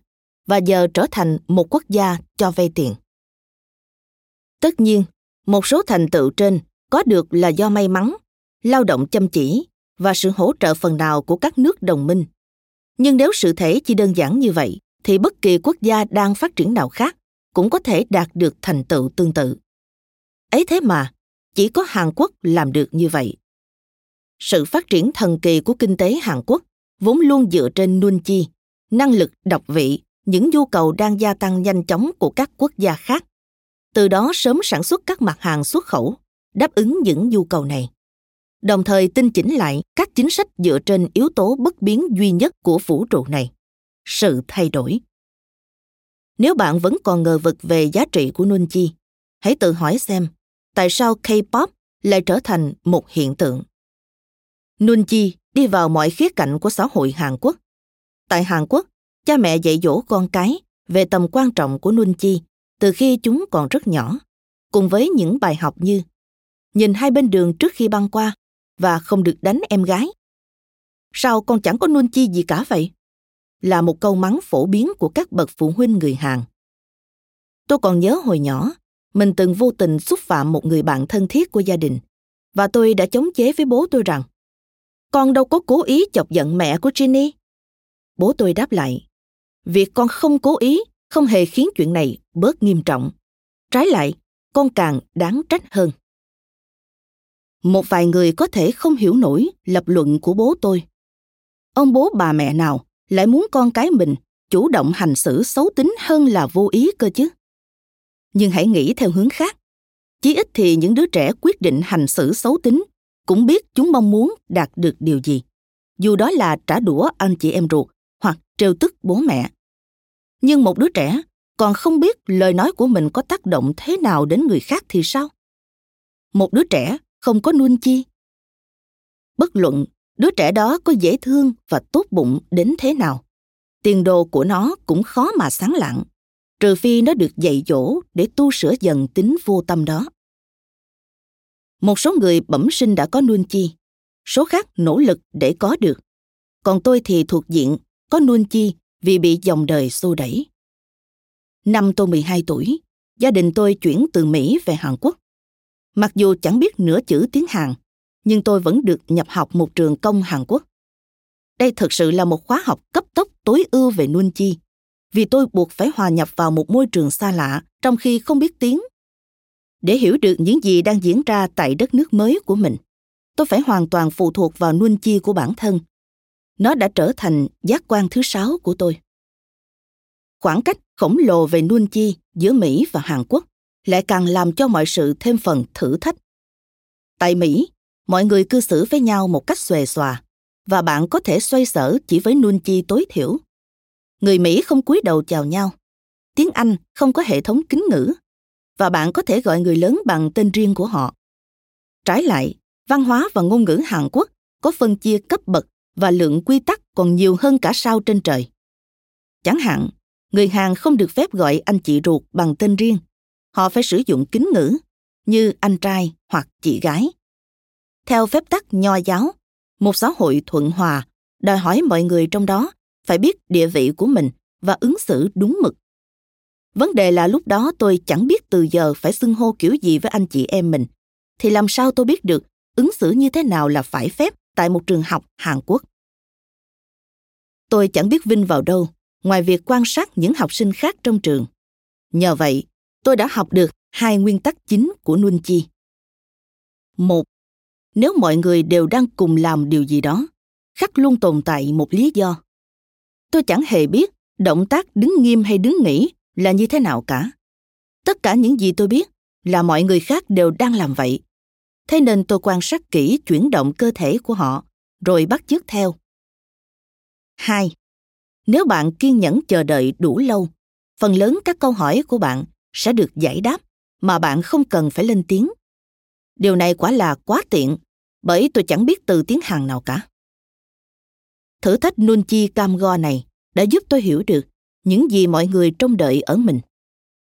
và 0.47 0.57
giờ 0.57 0.87
trở 0.95 1.07
thành 1.11 1.39
một 1.49 1.75
quốc 1.75 1.83
gia 1.89 2.17
cho 2.37 2.51
vay 2.51 2.71
tiền. 2.75 2.95
Tất 4.61 4.81
nhiên, 4.81 5.05
một 5.47 5.67
số 5.67 5.83
thành 5.87 6.11
tựu 6.11 6.31
trên 6.31 6.61
có 6.91 7.03
được 7.07 7.35
là 7.35 7.49
do 7.49 7.69
may 7.69 7.89
mắn, 7.89 8.17
lao 8.63 8.85
động 8.85 9.07
chăm 9.07 9.29
chỉ 9.29 9.67
và 9.99 10.15
sự 10.15 10.31
hỗ 10.37 10.53
trợ 10.61 10.75
phần 10.75 10.97
nào 10.97 11.23
của 11.23 11.37
các 11.37 11.59
nước 11.59 11.83
đồng 11.83 12.07
minh. 12.07 12.25
Nhưng 12.99 13.17
nếu 13.17 13.31
sự 13.35 13.53
thể 13.53 13.81
chỉ 13.85 13.95
đơn 13.95 14.17
giản 14.17 14.39
như 14.39 14.53
vậy, 14.53 14.79
thì 15.05 15.19
bất 15.19 15.43
kỳ 15.43 15.59
quốc 15.59 15.77
gia 15.81 16.05
đang 16.05 16.35
phát 16.35 16.57
triển 16.57 16.75
nào 16.75 16.89
khác 16.89 17.17
cũng 17.55 17.71
có 17.71 17.79
thể 17.79 18.05
đạt 18.11 18.29
được 18.35 18.55
thành 18.63 18.85
tựu 18.85 19.11
tương 19.17 19.33
tự. 19.33 19.57
Ấy 20.51 20.65
thế 20.69 20.81
mà, 20.81 21.13
chỉ 21.55 21.69
có 21.69 21.85
Hàn 21.89 22.11
Quốc 22.17 22.31
làm 22.43 22.73
được 22.73 22.89
như 22.93 23.09
vậy. 23.09 23.37
Sự 24.41 24.65
phát 24.65 24.87
triển 24.91 25.11
thần 25.15 25.39
kỳ 25.39 25.61
của 25.61 25.75
kinh 25.75 25.97
tế 25.97 26.15
Hàn 26.23 26.41
Quốc 26.47 26.63
vốn 27.01 27.21
luôn 27.21 27.51
dựa 27.51 27.69
trên 27.75 28.01
nuôn 28.01 28.19
chi, 28.19 28.47
năng 28.91 29.13
lực 29.13 29.31
độc 29.45 29.63
vị, 29.67 30.01
những 30.27 30.51
nhu 30.51 30.67
cầu 30.67 30.93
đang 30.93 31.21
gia 31.21 31.35
tăng 31.35 31.63
nhanh 31.63 31.85
chóng 31.85 32.11
của 32.19 32.31
các 32.31 32.51
quốc 32.57 32.73
gia 32.79 32.95
khác. 32.95 33.25
Từ 33.95 34.09
đó 34.09 34.31
sớm 34.35 34.61
sản 34.63 34.83
xuất 34.83 35.01
các 35.07 35.23
mặt 35.23 35.37
hàng 35.41 35.65
xuất 35.65 35.87
khẩu, 35.87 36.15
đáp 36.55 36.75
ứng 36.75 37.01
những 37.05 37.29
nhu 37.29 37.45
cầu 37.45 37.65
này 37.65 37.89
đồng 38.63 38.85
thời 38.85 39.09
tinh 39.09 39.31
chỉnh 39.31 39.55
lại 39.55 39.83
các 39.97 40.09
chính 40.15 40.31
sách 40.31 40.47
dựa 40.59 40.79
trên 40.87 41.09
yếu 41.15 41.29
tố 41.37 41.57
bất 41.59 41.83
biến 41.83 42.09
duy 42.17 42.31
nhất 42.31 42.53
của 42.63 42.79
vũ 42.87 43.05
trụ 43.05 43.25
này 43.29 43.51
sự 44.05 44.43
thay 44.49 44.69
đổi 44.69 45.01
nếu 46.41 46.55
bạn 46.55 46.79
vẫn 46.79 46.97
còn 47.05 47.23
ngờ 47.23 47.39
vực 47.39 47.57
về 47.63 47.85
giá 47.85 48.05
trị 48.13 48.31
của 48.35 48.45
Nunchi, 48.45 48.91
hãy 49.41 49.57
tự 49.57 49.73
hỏi 49.73 49.99
xem 49.99 50.29
tại 50.75 50.91
sao 50.91 51.15
K-pop 51.23 51.67
lại 52.03 52.21
trở 52.21 52.41
thành 52.45 52.73
một 52.85 53.11
hiện 53.11 53.35
tượng. 53.35 53.63
Nunchi 54.81 55.35
đi 55.55 55.67
vào 55.67 55.89
mọi 55.89 56.11
khía 56.11 56.29
cạnh 56.29 56.59
của 56.59 56.71
xã 56.71 56.87
hội 56.93 57.13
Hàn 57.13 57.37
Quốc. 57.41 57.57
Tại 58.29 58.45
Hàn 58.45 58.67
Quốc, 58.69 58.87
cha 59.27 59.37
mẹ 59.37 59.57
dạy 59.57 59.79
dỗ 59.83 60.01
con 60.01 60.29
cái 60.29 60.61
về 60.89 61.05
tầm 61.05 61.27
quan 61.33 61.51
trọng 61.51 61.79
của 61.79 61.93
Nunchi 61.93 62.41
từ 62.81 62.93
khi 62.93 63.17
chúng 63.17 63.45
còn 63.51 63.69
rất 63.69 63.87
nhỏ, 63.87 64.19
cùng 64.73 64.89
với 64.89 65.09
những 65.09 65.39
bài 65.41 65.57
học 65.57 65.75
như 65.77 66.03
nhìn 66.75 66.95
hai 66.95 67.11
bên 67.11 67.31
đường 67.31 67.57
trước 67.57 67.73
khi 67.75 67.89
băng 67.89 68.09
qua, 68.09 68.35
và 68.79 68.99
không 68.99 69.23
được 69.23 69.37
đánh 69.43 69.61
em 69.69 69.83
gái. 69.83 70.09
Sao 71.15 71.43
con 71.43 71.63
chẳng 71.63 71.79
có 71.79 71.87
Nun 71.87 72.09
chi 72.09 72.29
gì 72.33 72.43
cả 72.43 72.65
vậy? 72.69 72.91
Là 73.61 73.83
một 73.83 74.01
câu 74.01 74.15
mắng 74.15 74.39
phổ 74.43 74.67
biến 74.67 74.89
của 74.99 75.09
các 75.09 75.33
bậc 75.33 75.51
phụ 75.57 75.73
huynh 75.77 75.99
người 75.99 76.15
Hàn. 76.15 76.43
Tôi 77.69 77.79
còn 77.79 78.01
nhớ 78.01 78.21
hồi 78.25 78.39
nhỏ, 78.39 78.73
mình 79.15 79.35
từng 79.37 79.55
vô 79.55 79.71
tình 79.71 79.99
xúc 79.99 80.19
phạm 80.19 80.53
một 80.53 80.65
người 80.65 80.83
bạn 80.83 81.07
thân 81.07 81.29
thiết 81.29 81.53
của 81.53 81.61
gia 81.61 81.77
đình 81.77 81.99
và 82.55 82.69
tôi 82.69 82.95
đã 82.95 83.07
chống 83.07 83.29
chế 83.35 83.53
với 83.53 83.67
bố 83.67 83.87
tôi 83.91 84.03
rằng 84.05 84.23
con 85.11 85.33
đâu 85.33 85.45
có 85.45 85.61
cố 85.67 85.83
ý 85.83 86.05
chọc 86.13 86.31
giận 86.31 86.59
mẹ 86.59 86.79
của 86.79 86.91
Ginny. 86.95 87.33
Bố 88.19 88.33
tôi 88.33 88.55
đáp 88.55 88.73
lại, 88.73 89.07
việc 89.65 89.91
con 89.95 90.09
không 90.09 90.39
cố 90.39 90.57
ý 90.59 90.81
không 91.11 91.27
hề 91.27 91.45
khiến 91.45 91.69
chuyện 91.77 91.93
này 91.93 92.19
bớt 92.35 92.63
nghiêm 92.63 92.83
trọng. 92.83 93.11
Trái 93.71 93.87
lại, 93.87 94.15
con 94.55 94.69
càng 94.69 95.01
đáng 95.15 95.43
trách 95.49 95.75
hơn 95.75 95.91
một 97.63 97.89
vài 97.89 98.07
người 98.07 98.33
có 98.33 98.47
thể 98.47 98.71
không 98.71 98.97
hiểu 98.97 99.15
nổi 99.15 99.49
lập 99.65 99.85
luận 99.87 100.21
của 100.21 100.35
bố 100.35 100.55
tôi 100.61 100.83
ông 101.75 101.93
bố 101.93 102.11
bà 102.17 102.33
mẹ 102.33 102.53
nào 102.53 102.87
lại 103.09 103.27
muốn 103.27 103.47
con 103.53 103.71
cái 103.71 103.91
mình 103.91 104.15
chủ 104.51 104.69
động 104.69 104.93
hành 104.95 105.15
xử 105.15 105.43
xấu 105.43 105.71
tính 105.77 105.95
hơn 105.99 106.27
là 106.27 106.47
vô 106.47 106.69
ý 106.73 106.91
cơ 106.99 107.11
chứ 107.15 107.29
nhưng 108.33 108.51
hãy 108.51 108.67
nghĩ 108.67 108.95
theo 108.95 109.11
hướng 109.11 109.29
khác 109.31 109.57
chí 110.23 110.35
ít 110.35 110.49
thì 110.55 110.77
những 110.77 110.95
đứa 110.95 111.07
trẻ 111.07 111.33
quyết 111.41 111.61
định 111.61 111.81
hành 111.85 112.07
xử 112.07 112.33
xấu 112.33 112.59
tính 112.63 112.85
cũng 113.31 113.47
biết 113.47 113.75
chúng 113.75 113.93
mong 113.93 114.11
muốn 114.11 114.35
đạt 114.49 114.71
được 114.77 114.95
điều 115.01 115.21
gì. 115.25 115.43
Dù 115.99 116.17
đó 116.17 116.31
là 116.31 116.57
trả 116.67 116.81
đũa 116.81 117.11
anh 117.19 117.37
chị 117.37 117.51
em 117.51 117.67
ruột 117.71 117.87
hoặc 118.23 118.39
trêu 118.57 118.75
tức 118.81 118.95
bố 119.03 119.15
mẹ. 119.15 119.51
Nhưng 120.43 120.65
một 120.65 120.79
đứa 120.79 120.89
trẻ 120.89 121.23
còn 121.57 121.75
không 121.75 122.01
biết 122.01 122.17
lời 122.27 122.53
nói 122.53 122.73
của 122.73 122.87
mình 122.87 123.11
có 123.11 123.23
tác 123.23 123.47
động 123.47 123.73
thế 123.77 123.97
nào 123.97 124.27
đến 124.27 124.47
người 124.47 124.61
khác 124.61 124.85
thì 124.89 125.01
sao? 125.05 125.29
Một 126.33 126.53
đứa 126.53 126.65
trẻ 126.65 126.99
không 127.21 127.43
có 127.43 127.53
nuông 127.53 127.77
chi 127.77 128.05
bất 129.39 129.57
luận 129.57 129.85
đứa 130.19 130.31
trẻ 130.31 130.53
đó 130.53 130.79
có 130.85 130.93
dễ 131.01 131.17
thương 131.17 131.53
và 131.69 131.81
tốt 131.93 132.07
bụng 132.11 132.41
đến 132.51 132.75
thế 132.79 132.95
nào, 132.95 133.25
tiền 133.83 134.05
đồ 134.05 134.25
của 134.25 134.45
nó 134.45 134.77
cũng 134.87 135.03
khó 135.03 135.31
mà 135.39 135.51
sáng 135.51 135.73
lạng, 135.73 136.03
trừ 136.61 136.75
phi 136.75 137.03
nó 137.03 137.15
được 137.15 137.37
dạy 137.37 137.63
dỗ 137.67 138.01
để 138.15 138.29
tu 138.37 138.51
sửa 138.51 138.75
dần 138.81 139.09
tính 139.09 139.37
vô 139.45 139.63
tâm 139.67 139.85
đó. 139.85 140.07
Một 141.81 141.99
số 141.99 142.15
người 142.21 142.41
bẩm 142.41 142.69
sinh 142.71 142.95
đã 142.95 143.07
có 143.07 143.21
nuôn 143.21 143.45
chi, 143.45 143.71
số 144.25 144.45
khác 144.45 144.67
nỗ 144.77 144.99
lực 144.99 145.21
để 145.33 145.55
có 145.59 145.77
được. 145.81 146.01
Còn 146.65 146.83
tôi 146.83 147.01
thì 147.05 147.25
thuộc 147.25 147.49
diện 147.49 147.77
có 148.11 148.21
nuôn 148.21 148.45
chi 148.45 148.75
vì 149.03 149.19
bị 149.19 149.39
dòng 149.43 149.67
đời 149.67 149.91
xô 149.91 150.15
đẩy. 150.15 150.47
Năm 151.65 151.93
tôi 151.93 152.07
12 152.07 152.43
tuổi, 152.47 152.81
gia 153.19 153.31
đình 153.31 153.53
tôi 153.55 153.75
chuyển 153.75 154.07
từ 154.13 154.25
Mỹ 154.25 154.59
về 154.65 154.75
Hàn 154.75 154.97
Quốc. 155.01 155.17
Mặc 155.95 156.13
dù 156.15 156.35
chẳng 156.43 156.59
biết 156.59 156.81
nửa 156.81 157.01
chữ 157.07 157.27
tiếng 157.33 157.45
Hàn, 157.49 157.75
nhưng 158.25 158.43
tôi 158.43 158.61
vẫn 158.61 158.85
được 158.85 159.01
nhập 159.09 159.27
học 159.31 159.55
một 159.55 159.75
trường 159.75 159.97
công 159.97 160.23
Hàn 160.23 160.45
Quốc. 160.49 160.63
Đây 161.59 161.73
thực 161.73 161.93
sự 161.93 162.11
là 162.11 162.25
một 162.25 162.47
khóa 162.47 162.63
học 162.65 162.81
cấp 162.93 163.05
tốc 163.15 163.29
tối 163.45 163.65
ưu 163.71 163.91
về 163.91 164.07
nuôn 164.07 164.31
chi, 164.31 164.59
vì 165.13 165.25
tôi 165.25 165.47
buộc 165.53 165.71
phải 165.71 165.91
hòa 165.95 166.09
nhập 166.09 166.29
vào 166.37 166.51
một 166.51 166.71
môi 166.71 166.87
trường 166.87 167.11
xa 167.11 167.33
lạ 167.33 167.63
trong 167.83 167.97
khi 167.97 168.19
không 168.19 168.39
biết 168.39 168.59
tiếng. 168.59 168.81
Để 169.81 169.97
hiểu 169.97 170.17
được 170.23 170.35
những 170.39 170.65
gì 170.65 170.83
đang 170.83 171.03
diễn 171.03 171.23
ra 171.27 171.47
tại 171.55 171.75
đất 171.75 171.95
nước 171.95 172.13
mới 172.13 172.41
của 172.47 172.55
mình, 172.55 172.77
tôi 173.37 173.47
phải 173.47 173.61
hoàn 173.61 173.89
toàn 173.89 174.11
phụ 174.11 174.31
thuộc 174.31 174.59
vào 174.59 174.73
nuông 174.73 174.97
chi 174.97 175.19
của 175.19 175.33
bản 175.33 175.55
thân. 175.57 175.81
Nó 176.59 176.75
đã 176.75 176.89
trở 176.95 177.13
thành 177.17 177.47
giác 177.63 177.83
quan 177.89 178.09
thứ 178.11 178.21
sáu 178.25 178.59
của 178.63 178.75
tôi. 178.75 179.01
Khoảng 180.41 180.63
cách 180.63 180.79
khổng 180.97 181.17
lồ 181.19 181.47
về 181.47 181.63
nuông 181.63 181.87
chi 181.87 182.17
giữa 182.35 182.53
Mỹ 182.53 182.87
và 182.93 183.01
Hàn 183.01 183.25
Quốc 183.29 183.45
lại 183.87 184.03
càng 184.03 184.27
làm 184.27 184.53
cho 184.53 184.69
mọi 184.69 184.87
sự 184.87 185.15
thêm 185.21 185.39
phần 185.39 185.65
thử 185.75 185.97
thách. 185.97 186.15
Tại 187.19 187.35
Mỹ, 187.35 187.69
mọi 188.09 188.25
người 188.25 188.45
cư 188.45 188.61
xử 188.61 188.85
với 188.91 189.01
nhau 189.01 189.29
một 189.29 189.47
cách 189.47 189.59
xuề 189.59 189.87
xòa 189.87 190.23
và 190.67 190.83
bạn 190.83 191.09
có 191.09 191.21
thể 191.25 191.41
xoay 191.41 191.67
sở 191.67 191.99
chỉ 192.07 192.19
với 192.19 192.35
nuông 192.35 192.61
chi 192.61 192.83
tối 192.83 193.07
thiểu. 193.09 193.37
Người 194.21 194.39
Mỹ 194.39 194.63
không 194.63 194.83
cúi 194.83 195.01
đầu 195.05 195.23
chào 195.23 195.45
nhau. 195.45 195.71
Tiếng 196.35 196.51
Anh 196.55 196.77
không 196.95 197.13
có 197.13 197.23
hệ 197.27 197.41
thống 197.41 197.61
kính 197.69 197.85
ngữ 197.91 198.13
và 198.81 198.91
bạn 198.91 199.13
có 199.13 199.23
thể 199.23 199.41
gọi 199.41 199.61
người 199.61 199.77
lớn 199.77 200.01
bằng 200.07 200.31
tên 200.35 200.51
riêng 200.51 200.75
của 200.75 200.87
họ. 200.87 201.15
Trái 202.05 202.23
lại, 202.23 202.55
văn 202.89 203.05
hóa 203.05 203.29
và 203.35 203.43
ngôn 203.43 203.65
ngữ 203.65 203.81
Hàn 203.87 204.09
Quốc 204.13 204.29
có 204.63 204.73
phân 204.79 204.97
chia 204.97 205.19
cấp 205.19 205.41
bậc 205.47 205.67
và 205.97 206.11
lượng 206.11 206.43
quy 206.45 206.61
tắc 206.61 206.81
còn 206.95 207.17
nhiều 207.17 207.37
hơn 207.41 207.59
cả 207.59 207.73
sao 207.75 208.01
trên 208.01 208.21
trời. 208.21 208.49
Chẳng 209.45 209.59
hạn, 209.59 209.89
người 210.33 210.49
Hàn 210.49 210.75
không 210.75 210.97
được 210.97 211.11
phép 211.11 211.33
gọi 211.33 211.63
anh 211.65 211.79
chị 211.79 212.01
ruột 212.05 212.23
bằng 212.33 212.57
tên 212.57 212.77
riêng. 212.77 212.99
Họ 213.57 213.69
phải 213.69 213.83
sử 213.83 214.03
dụng 214.07 214.27
kính 214.27 214.49
ngữ 214.55 214.79
như 215.27 215.53
anh 215.61 215.79
trai 215.79 216.15
hoặc 216.29 216.49
chị 216.63 216.81
gái. 216.81 217.09
Theo 218.07 218.27
phép 218.27 218.49
tắc 218.49 218.75
nho 218.75 218.97
giáo, 218.97 219.33
một 219.81 219.97
xã 219.97 220.11
hội 220.17 220.43
thuận 220.47 220.71
hòa 220.71 221.07
đòi 221.43 221.59
hỏi 221.59 221.83
mọi 221.83 222.03
người 222.03 222.27
trong 222.27 222.47
đó 222.47 222.73
phải 223.07 223.19
biết 223.19 223.37
địa 223.49 223.67
vị 223.67 223.93
của 223.97 224.07
mình 224.07 224.31
và 224.61 224.77
ứng 224.81 224.99
xử 224.99 225.29
đúng 225.35 225.59
mực. 225.63 225.75
Vấn 226.75 226.95
đề 226.95 227.11
là 227.11 227.27
lúc 227.27 227.47
đó 227.47 227.73
tôi 227.79 228.01
chẳng 228.07 228.27
biết 228.27 228.51
từ 228.51 228.67
giờ 228.71 228.95
phải 228.95 229.13
xưng 229.13 229.35
hô 229.35 229.57
kiểu 229.59 229.75
gì 229.83 229.99
với 229.99 230.11
anh 230.11 230.27
chị 230.27 230.47
em 230.47 230.71
mình, 230.71 230.87
thì 231.39 231.51
làm 231.51 231.69
sao 231.69 231.91
tôi 231.91 232.07
biết 232.07 232.25
được 232.25 232.45
ứng 232.77 232.93
xử 232.93 233.11
như 233.11 233.31
thế 233.31 233.43
nào 233.43 233.69
là 233.69 233.83
phải 233.83 234.09
phép 234.09 234.35
tại 234.57 234.69
một 234.69 234.87
trường 234.87 235.03
học 235.03 235.25
Hàn 235.37 235.61
Quốc. 235.67 235.83
Tôi 237.69 237.89
chẳng 237.89 238.09
biết 238.09 238.25
vinh 238.25 238.47
vào 238.47 238.63
đâu 238.63 238.89
ngoài 239.25 239.43
việc 239.43 239.63
quan 239.65 239.83
sát 239.87 240.19
những 240.19 240.35
học 240.35 240.55
sinh 240.55 240.73
khác 240.73 240.97
trong 241.03 241.21
trường. 241.21 241.47
Nhờ 242.13 242.35
vậy, 242.35 242.65
tôi 243.05 243.17
đã 243.17 243.29
học 243.31 243.53
được 243.53 243.71
hai 243.91 244.19
nguyên 244.19 244.39
tắc 244.39 244.67
chính 244.67 244.93
của 245.03 245.17
Nuân 245.17 245.39
Chi. 245.39 245.67
Một, 246.97 247.25
nếu 247.95 248.19
mọi 248.19 248.37
người 248.37 248.63
đều 248.63 248.87
đang 248.87 249.07
cùng 249.07 249.37
làm 249.37 249.69
điều 249.69 249.83
gì 249.83 250.01
đó, 250.01 250.27
khắc 250.75 250.99
luôn 250.99 251.21
tồn 251.21 251.43
tại 251.45 251.73
một 251.73 251.95
lý 251.95 252.11
do. 252.15 252.43
Tôi 253.31 253.43
chẳng 253.43 253.63
hề 253.67 253.87
biết 253.87 254.11
động 254.39 254.67
tác 254.67 254.97
đứng 254.97 255.13
nghiêm 255.19 255.43
hay 255.43 255.59
đứng 255.59 255.77
nghỉ 255.85 256.11
là 256.41 256.53
như 256.53 256.67
thế 256.67 256.81
nào 256.81 257.03
cả. 257.07 257.31
Tất 258.05 258.23
cả 258.23 258.35
những 258.35 258.61
gì 258.61 258.73
tôi 258.73 258.89
biết 258.89 259.11
là 259.45 259.63
mọi 259.63 259.83
người 259.83 260.01
khác 260.01 260.25
đều 260.29 260.51
đang 260.51 260.75
làm 260.75 260.95
vậy. 260.95 261.23
Thế 261.89 262.01
nên 262.01 262.25
tôi 262.25 262.39
quan 262.43 262.59
sát 262.63 262.91
kỹ 262.91 263.19
chuyển 263.27 263.51
động 263.51 263.73
cơ 263.79 263.91
thể 263.95 264.19
của 264.19 264.35
họ, 264.35 264.65
rồi 265.05 265.27
bắt 265.27 265.43
chước 265.47 265.67
theo. 265.67 265.95
2. 267.37 267.71
Nếu 268.47 268.65
bạn 268.65 268.93
kiên 268.95 269.19
nhẫn 269.19 269.41
chờ 269.49 269.63
đợi 269.63 269.93
đủ 269.99 270.19
lâu, 270.19 270.49
phần 271.01 271.15
lớn 271.15 271.39
các 271.45 271.57
câu 271.59 271.73
hỏi 271.73 272.03
của 272.09 272.19
bạn 272.19 272.45
sẽ 272.73 272.93
được 272.93 273.11
giải 273.17 273.41
đáp 273.41 273.61
mà 274.01 274.19
bạn 274.19 274.43
không 274.43 274.65
cần 274.65 274.91
phải 274.91 275.05
lên 275.05 275.25
tiếng. 275.29 275.51
Điều 276.37 276.57
này 276.57 276.75
quả 276.75 276.91
là 276.91 277.15
quá 277.15 277.43
tiện, 277.51 277.77
bởi 278.23 278.51
tôi 278.55 278.65
chẳng 278.69 278.87
biết 278.87 279.07
từ 279.07 279.23
tiếng 279.23 279.41
Hàn 279.43 279.67
nào 279.67 279.81
cả. 279.81 280.07
Thử 281.63 281.77
thách 281.77 281.99
Nunchi 281.99 282.47
Camgo 282.47 282.97
này 282.97 283.25
đã 283.55 283.63
giúp 283.63 283.83
tôi 283.89 284.03
hiểu 284.03 284.23
được 284.27 284.47
những 284.85 285.11
gì 285.11 285.27
mọi 285.27 285.47
người 285.47 285.71
trông 285.71 285.97
đợi 285.97 286.21
ở 286.21 286.37
mình. 286.37 286.61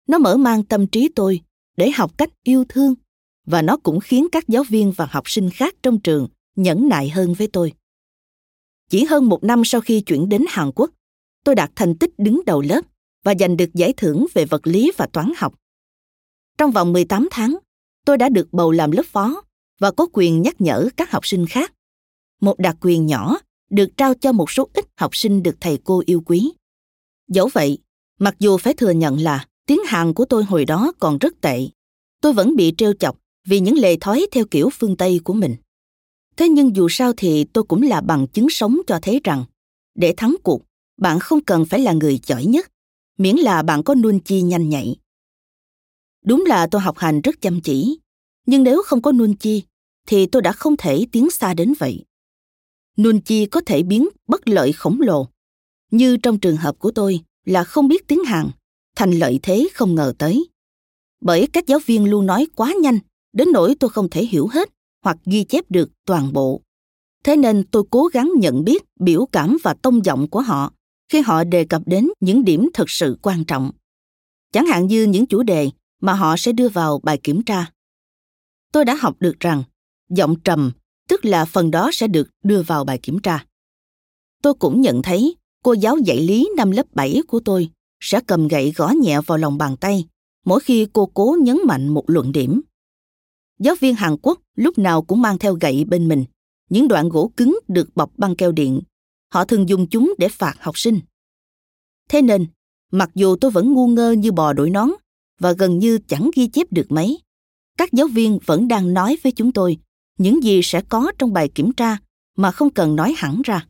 Nó 0.08 0.18
mở 0.18 0.36
mang 0.36 0.64
tâm 0.64 0.86
trí 0.86 1.08
tôi 1.14 1.40
để 1.76 1.90
học 1.90 2.18
cách 2.18 2.30
yêu 2.44 2.64
thương 2.68 2.94
và 3.46 3.62
nó 3.62 3.76
cũng 3.76 4.00
khiến 4.00 4.26
các 4.32 4.48
giáo 4.48 4.62
viên 4.62 4.92
và 4.92 5.08
học 5.10 5.30
sinh 5.30 5.50
khác 5.50 5.74
trong 5.82 6.00
trường 6.00 6.28
nhẫn 6.56 6.88
nại 6.88 7.08
hơn 7.08 7.34
với 7.34 7.48
tôi. 7.48 7.72
Chỉ 8.88 9.04
hơn 9.04 9.28
một 9.28 9.44
năm 9.44 9.62
sau 9.64 9.80
khi 9.80 10.00
chuyển 10.00 10.28
đến 10.28 10.44
Hàn 10.48 10.70
Quốc, 10.74 10.90
tôi 11.44 11.54
đạt 11.54 11.70
thành 11.76 11.96
tích 11.96 12.10
đứng 12.18 12.40
đầu 12.46 12.60
lớp 12.60 12.80
và 13.24 13.34
giành 13.40 13.56
được 13.56 13.74
giải 13.74 13.92
thưởng 13.96 14.26
về 14.34 14.44
vật 14.44 14.66
lý 14.66 14.92
và 14.96 15.06
toán 15.06 15.32
học. 15.36 15.54
Trong 16.58 16.70
vòng 16.70 16.92
18 16.92 17.28
tháng, 17.30 17.58
tôi 18.04 18.18
đã 18.18 18.28
được 18.28 18.52
bầu 18.52 18.70
làm 18.70 18.90
lớp 18.90 19.06
phó 19.06 19.42
và 19.80 19.90
có 19.90 20.06
quyền 20.12 20.42
nhắc 20.42 20.60
nhở 20.60 20.88
các 20.96 21.10
học 21.10 21.26
sinh 21.26 21.46
khác. 21.46 21.72
Một 22.40 22.58
đặc 22.58 22.76
quyền 22.80 23.06
nhỏ 23.06 23.38
được 23.70 23.96
trao 23.96 24.14
cho 24.14 24.32
một 24.32 24.50
số 24.50 24.68
ít 24.74 24.84
học 24.96 25.16
sinh 25.16 25.42
được 25.42 25.56
thầy 25.60 25.78
cô 25.84 26.02
yêu 26.06 26.22
quý. 26.26 26.52
Dẫu 27.30 27.48
vậy, 27.52 27.78
mặc 28.18 28.36
dù 28.38 28.56
phải 28.56 28.74
thừa 28.74 28.90
nhận 28.90 29.20
là 29.20 29.46
tiếng 29.66 29.80
Hàn 29.86 30.14
của 30.14 30.24
tôi 30.24 30.44
hồi 30.44 30.64
đó 30.64 30.92
còn 31.00 31.18
rất 31.18 31.40
tệ, 31.40 31.68
tôi 32.20 32.32
vẫn 32.32 32.56
bị 32.56 32.74
trêu 32.78 32.92
chọc 32.92 33.18
vì 33.46 33.60
những 33.60 33.78
lề 33.78 33.96
thói 33.96 34.26
theo 34.32 34.44
kiểu 34.50 34.70
phương 34.72 34.96
Tây 34.96 35.20
của 35.24 35.32
mình. 35.32 35.56
Thế 36.36 36.48
nhưng 36.48 36.76
dù 36.76 36.88
sao 36.88 37.12
thì 37.16 37.44
tôi 37.44 37.64
cũng 37.64 37.82
là 37.82 38.00
bằng 38.00 38.26
chứng 38.26 38.50
sống 38.50 38.78
cho 38.86 38.98
thấy 39.02 39.20
rằng, 39.24 39.44
để 39.94 40.14
thắng 40.16 40.36
cuộc, 40.42 40.62
bạn 41.00 41.20
không 41.20 41.40
cần 41.40 41.64
phải 41.64 41.80
là 41.80 41.92
người 41.92 42.20
giỏi 42.26 42.44
nhất, 42.44 42.72
miễn 43.18 43.36
là 43.36 43.62
bạn 43.62 43.82
có 43.82 43.94
nuôn 43.94 44.20
chi 44.20 44.42
nhanh 44.42 44.68
nhạy. 44.68 44.96
Đúng 46.24 46.44
là 46.46 46.66
tôi 46.66 46.80
học 46.80 46.98
hành 46.98 47.20
rất 47.20 47.40
chăm 47.40 47.60
chỉ, 47.60 47.98
nhưng 48.46 48.62
nếu 48.62 48.82
không 48.86 49.02
có 49.02 49.12
nuôn 49.12 49.34
chi, 49.34 49.62
thì 50.06 50.26
tôi 50.26 50.42
đã 50.42 50.52
không 50.52 50.76
thể 50.76 51.06
tiến 51.12 51.30
xa 51.30 51.54
đến 51.54 51.72
vậy. 51.78 52.04
Nuôn 52.96 53.20
chi 53.20 53.46
có 53.46 53.60
thể 53.66 53.82
biến 53.82 54.08
bất 54.26 54.48
lợi 54.48 54.72
khổng 54.72 55.00
lồ, 55.00 55.28
như 55.90 56.16
trong 56.16 56.40
trường 56.40 56.56
hợp 56.56 56.78
của 56.78 56.90
tôi 56.90 57.20
là 57.44 57.64
không 57.64 57.88
biết 57.88 58.08
tiếng 58.08 58.24
Hàn, 58.24 58.50
thành 58.96 59.10
lợi 59.10 59.40
thế 59.42 59.68
không 59.74 59.94
ngờ 59.94 60.12
tới. 60.18 60.48
Bởi 61.20 61.48
các 61.52 61.66
giáo 61.66 61.78
viên 61.86 62.10
luôn 62.10 62.26
nói 62.26 62.46
quá 62.54 62.72
nhanh, 62.82 62.98
đến 63.32 63.48
nỗi 63.52 63.74
tôi 63.80 63.90
không 63.90 64.08
thể 64.10 64.24
hiểu 64.24 64.46
hết 64.46 64.68
hoặc 65.04 65.18
ghi 65.26 65.44
chép 65.44 65.70
được 65.70 65.90
toàn 66.06 66.32
bộ. 66.32 66.62
Thế 67.24 67.36
nên 67.36 67.64
tôi 67.70 67.84
cố 67.90 68.06
gắng 68.06 68.30
nhận 68.36 68.64
biết 68.64 68.82
biểu 69.00 69.26
cảm 69.32 69.56
và 69.62 69.74
tông 69.74 70.04
giọng 70.04 70.28
của 70.28 70.40
họ 70.40 70.72
khi 71.08 71.20
họ 71.20 71.44
đề 71.44 71.64
cập 71.64 71.82
đến 71.86 72.08
những 72.20 72.44
điểm 72.44 72.68
thực 72.74 72.90
sự 72.90 73.18
quan 73.22 73.44
trọng. 73.44 73.70
Chẳng 74.52 74.66
hạn 74.66 74.86
như 74.86 75.04
những 75.04 75.26
chủ 75.26 75.42
đề 75.42 75.70
mà 76.00 76.12
họ 76.12 76.36
sẽ 76.36 76.52
đưa 76.52 76.68
vào 76.68 77.00
bài 77.02 77.20
kiểm 77.22 77.42
tra. 77.42 77.70
Tôi 78.72 78.84
đã 78.84 78.94
học 78.94 79.16
được 79.20 79.40
rằng 79.40 79.62
giọng 80.08 80.34
trầm 80.44 80.72
tức 81.08 81.24
là 81.24 81.44
phần 81.44 81.70
đó 81.70 81.90
sẽ 81.92 82.08
được 82.08 82.28
đưa 82.44 82.62
vào 82.62 82.84
bài 82.84 82.98
kiểm 83.02 83.18
tra. 83.18 83.44
Tôi 84.42 84.54
cũng 84.54 84.80
nhận 84.80 85.02
thấy 85.02 85.36
cô 85.64 85.72
giáo 85.72 85.98
dạy 85.98 86.20
lý 86.20 86.50
năm 86.56 86.70
lớp 86.70 86.86
7 86.94 87.20
của 87.28 87.40
tôi 87.40 87.70
sẽ 88.00 88.20
cầm 88.26 88.48
gậy 88.48 88.72
gõ 88.76 88.88
nhẹ 88.88 89.20
vào 89.26 89.38
lòng 89.38 89.58
bàn 89.58 89.76
tay 89.76 90.04
mỗi 90.44 90.60
khi 90.60 90.86
cô 90.92 91.06
cố 91.06 91.36
nhấn 91.42 91.58
mạnh 91.66 91.88
một 91.88 92.10
luận 92.10 92.32
điểm. 92.32 92.60
Giáo 93.58 93.74
viên 93.80 93.94
Hàn 93.94 94.16
Quốc 94.22 94.40
lúc 94.56 94.78
nào 94.78 95.02
cũng 95.02 95.22
mang 95.22 95.38
theo 95.38 95.54
gậy 95.54 95.84
bên 95.84 96.08
mình, 96.08 96.24
những 96.70 96.88
đoạn 96.88 97.08
gỗ 97.08 97.32
cứng 97.36 97.58
được 97.68 97.88
bọc 97.94 98.10
băng 98.16 98.36
keo 98.36 98.52
điện. 98.52 98.80
Họ 99.32 99.44
thường 99.44 99.68
dùng 99.68 99.86
chúng 99.86 100.14
để 100.18 100.28
phạt 100.28 100.54
học 100.60 100.78
sinh. 100.78 101.00
Thế 102.08 102.22
nên, 102.22 102.46
mặc 102.92 103.10
dù 103.14 103.36
tôi 103.36 103.50
vẫn 103.50 103.72
ngu 103.72 103.86
ngơ 103.86 104.12
như 104.12 104.32
bò 104.32 104.52
đổi 104.52 104.70
nón 104.70 104.90
và 105.40 105.52
gần 105.52 105.78
như 105.78 105.98
chẳng 106.06 106.30
ghi 106.36 106.46
chép 106.46 106.72
được 106.72 106.86
mấy, 106.88 107.18
các 107.78 107.92
giáo 107.92 108.06
viên 108.06 108.38
vẫn 108.46 108.68
đang 108.68 108.94
nói 108.94 109.16
với 109.22 109.32
chúng 109.32 109.52
tôi 109.52 109.78
những 110.18 110.42
gì 110.44 110.60
sẽ 110.62 110.82
có 110.88 111.12
trong 111.18 111.32
bài 111.32 111.48
kiểm 111.54 111.72
tra 111.72 111.98
mà 112.36 112.50
không 112.50 112.70
cần 112.70 112.96
nói 112.96 113.14
hẳn 113.16 113.42
ra. 113.44 113.66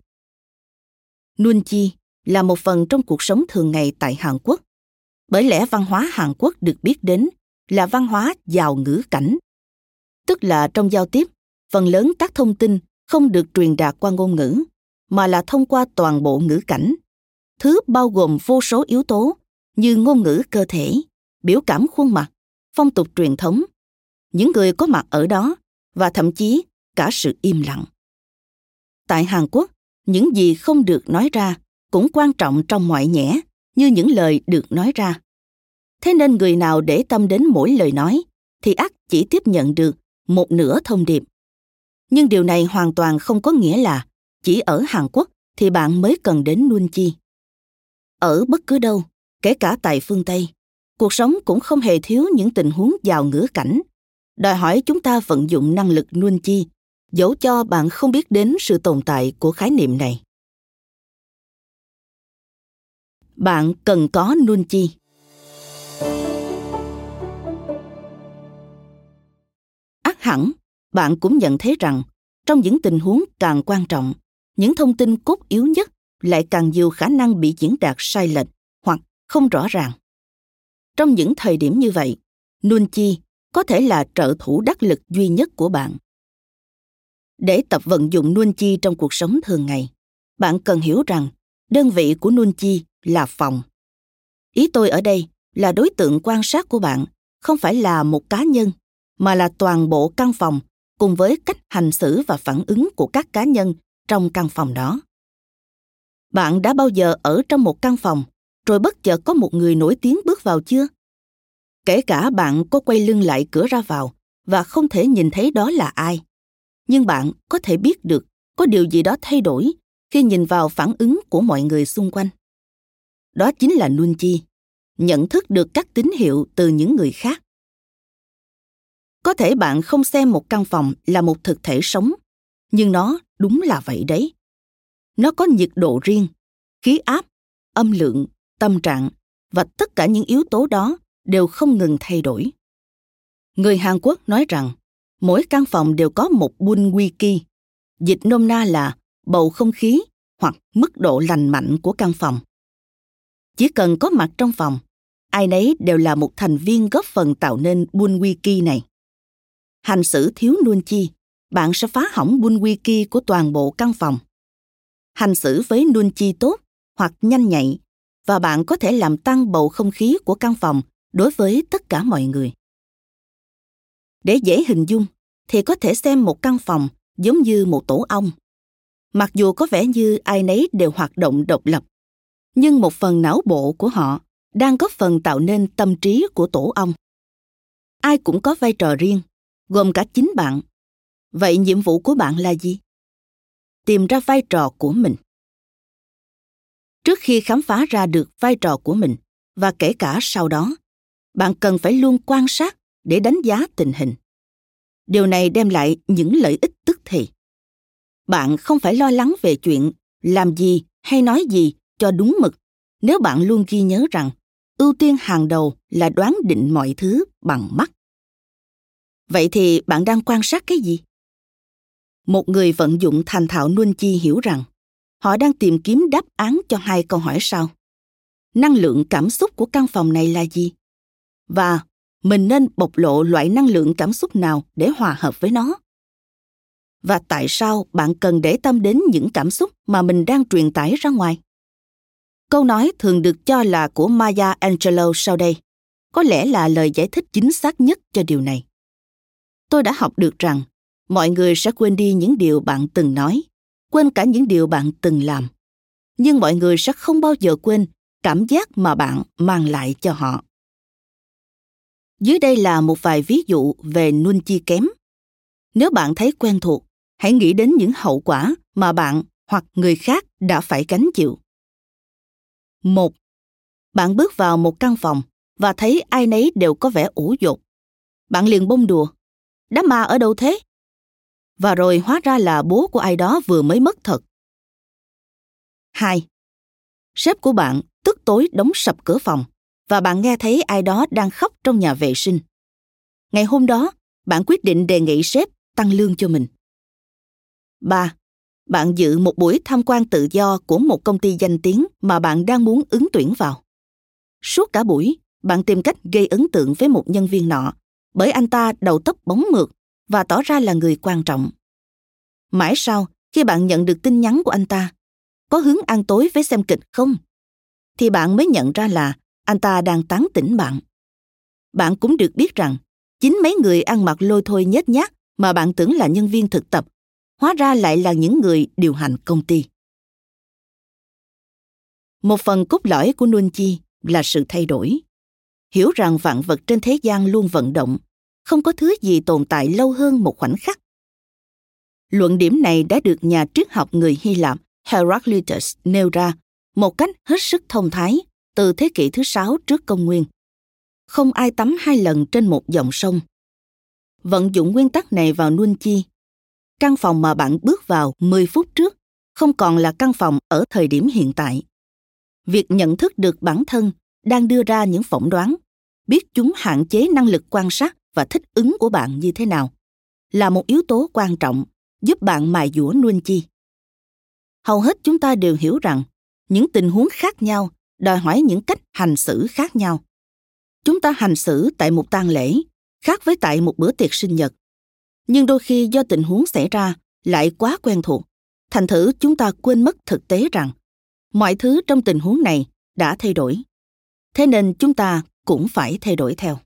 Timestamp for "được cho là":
243.22-243.88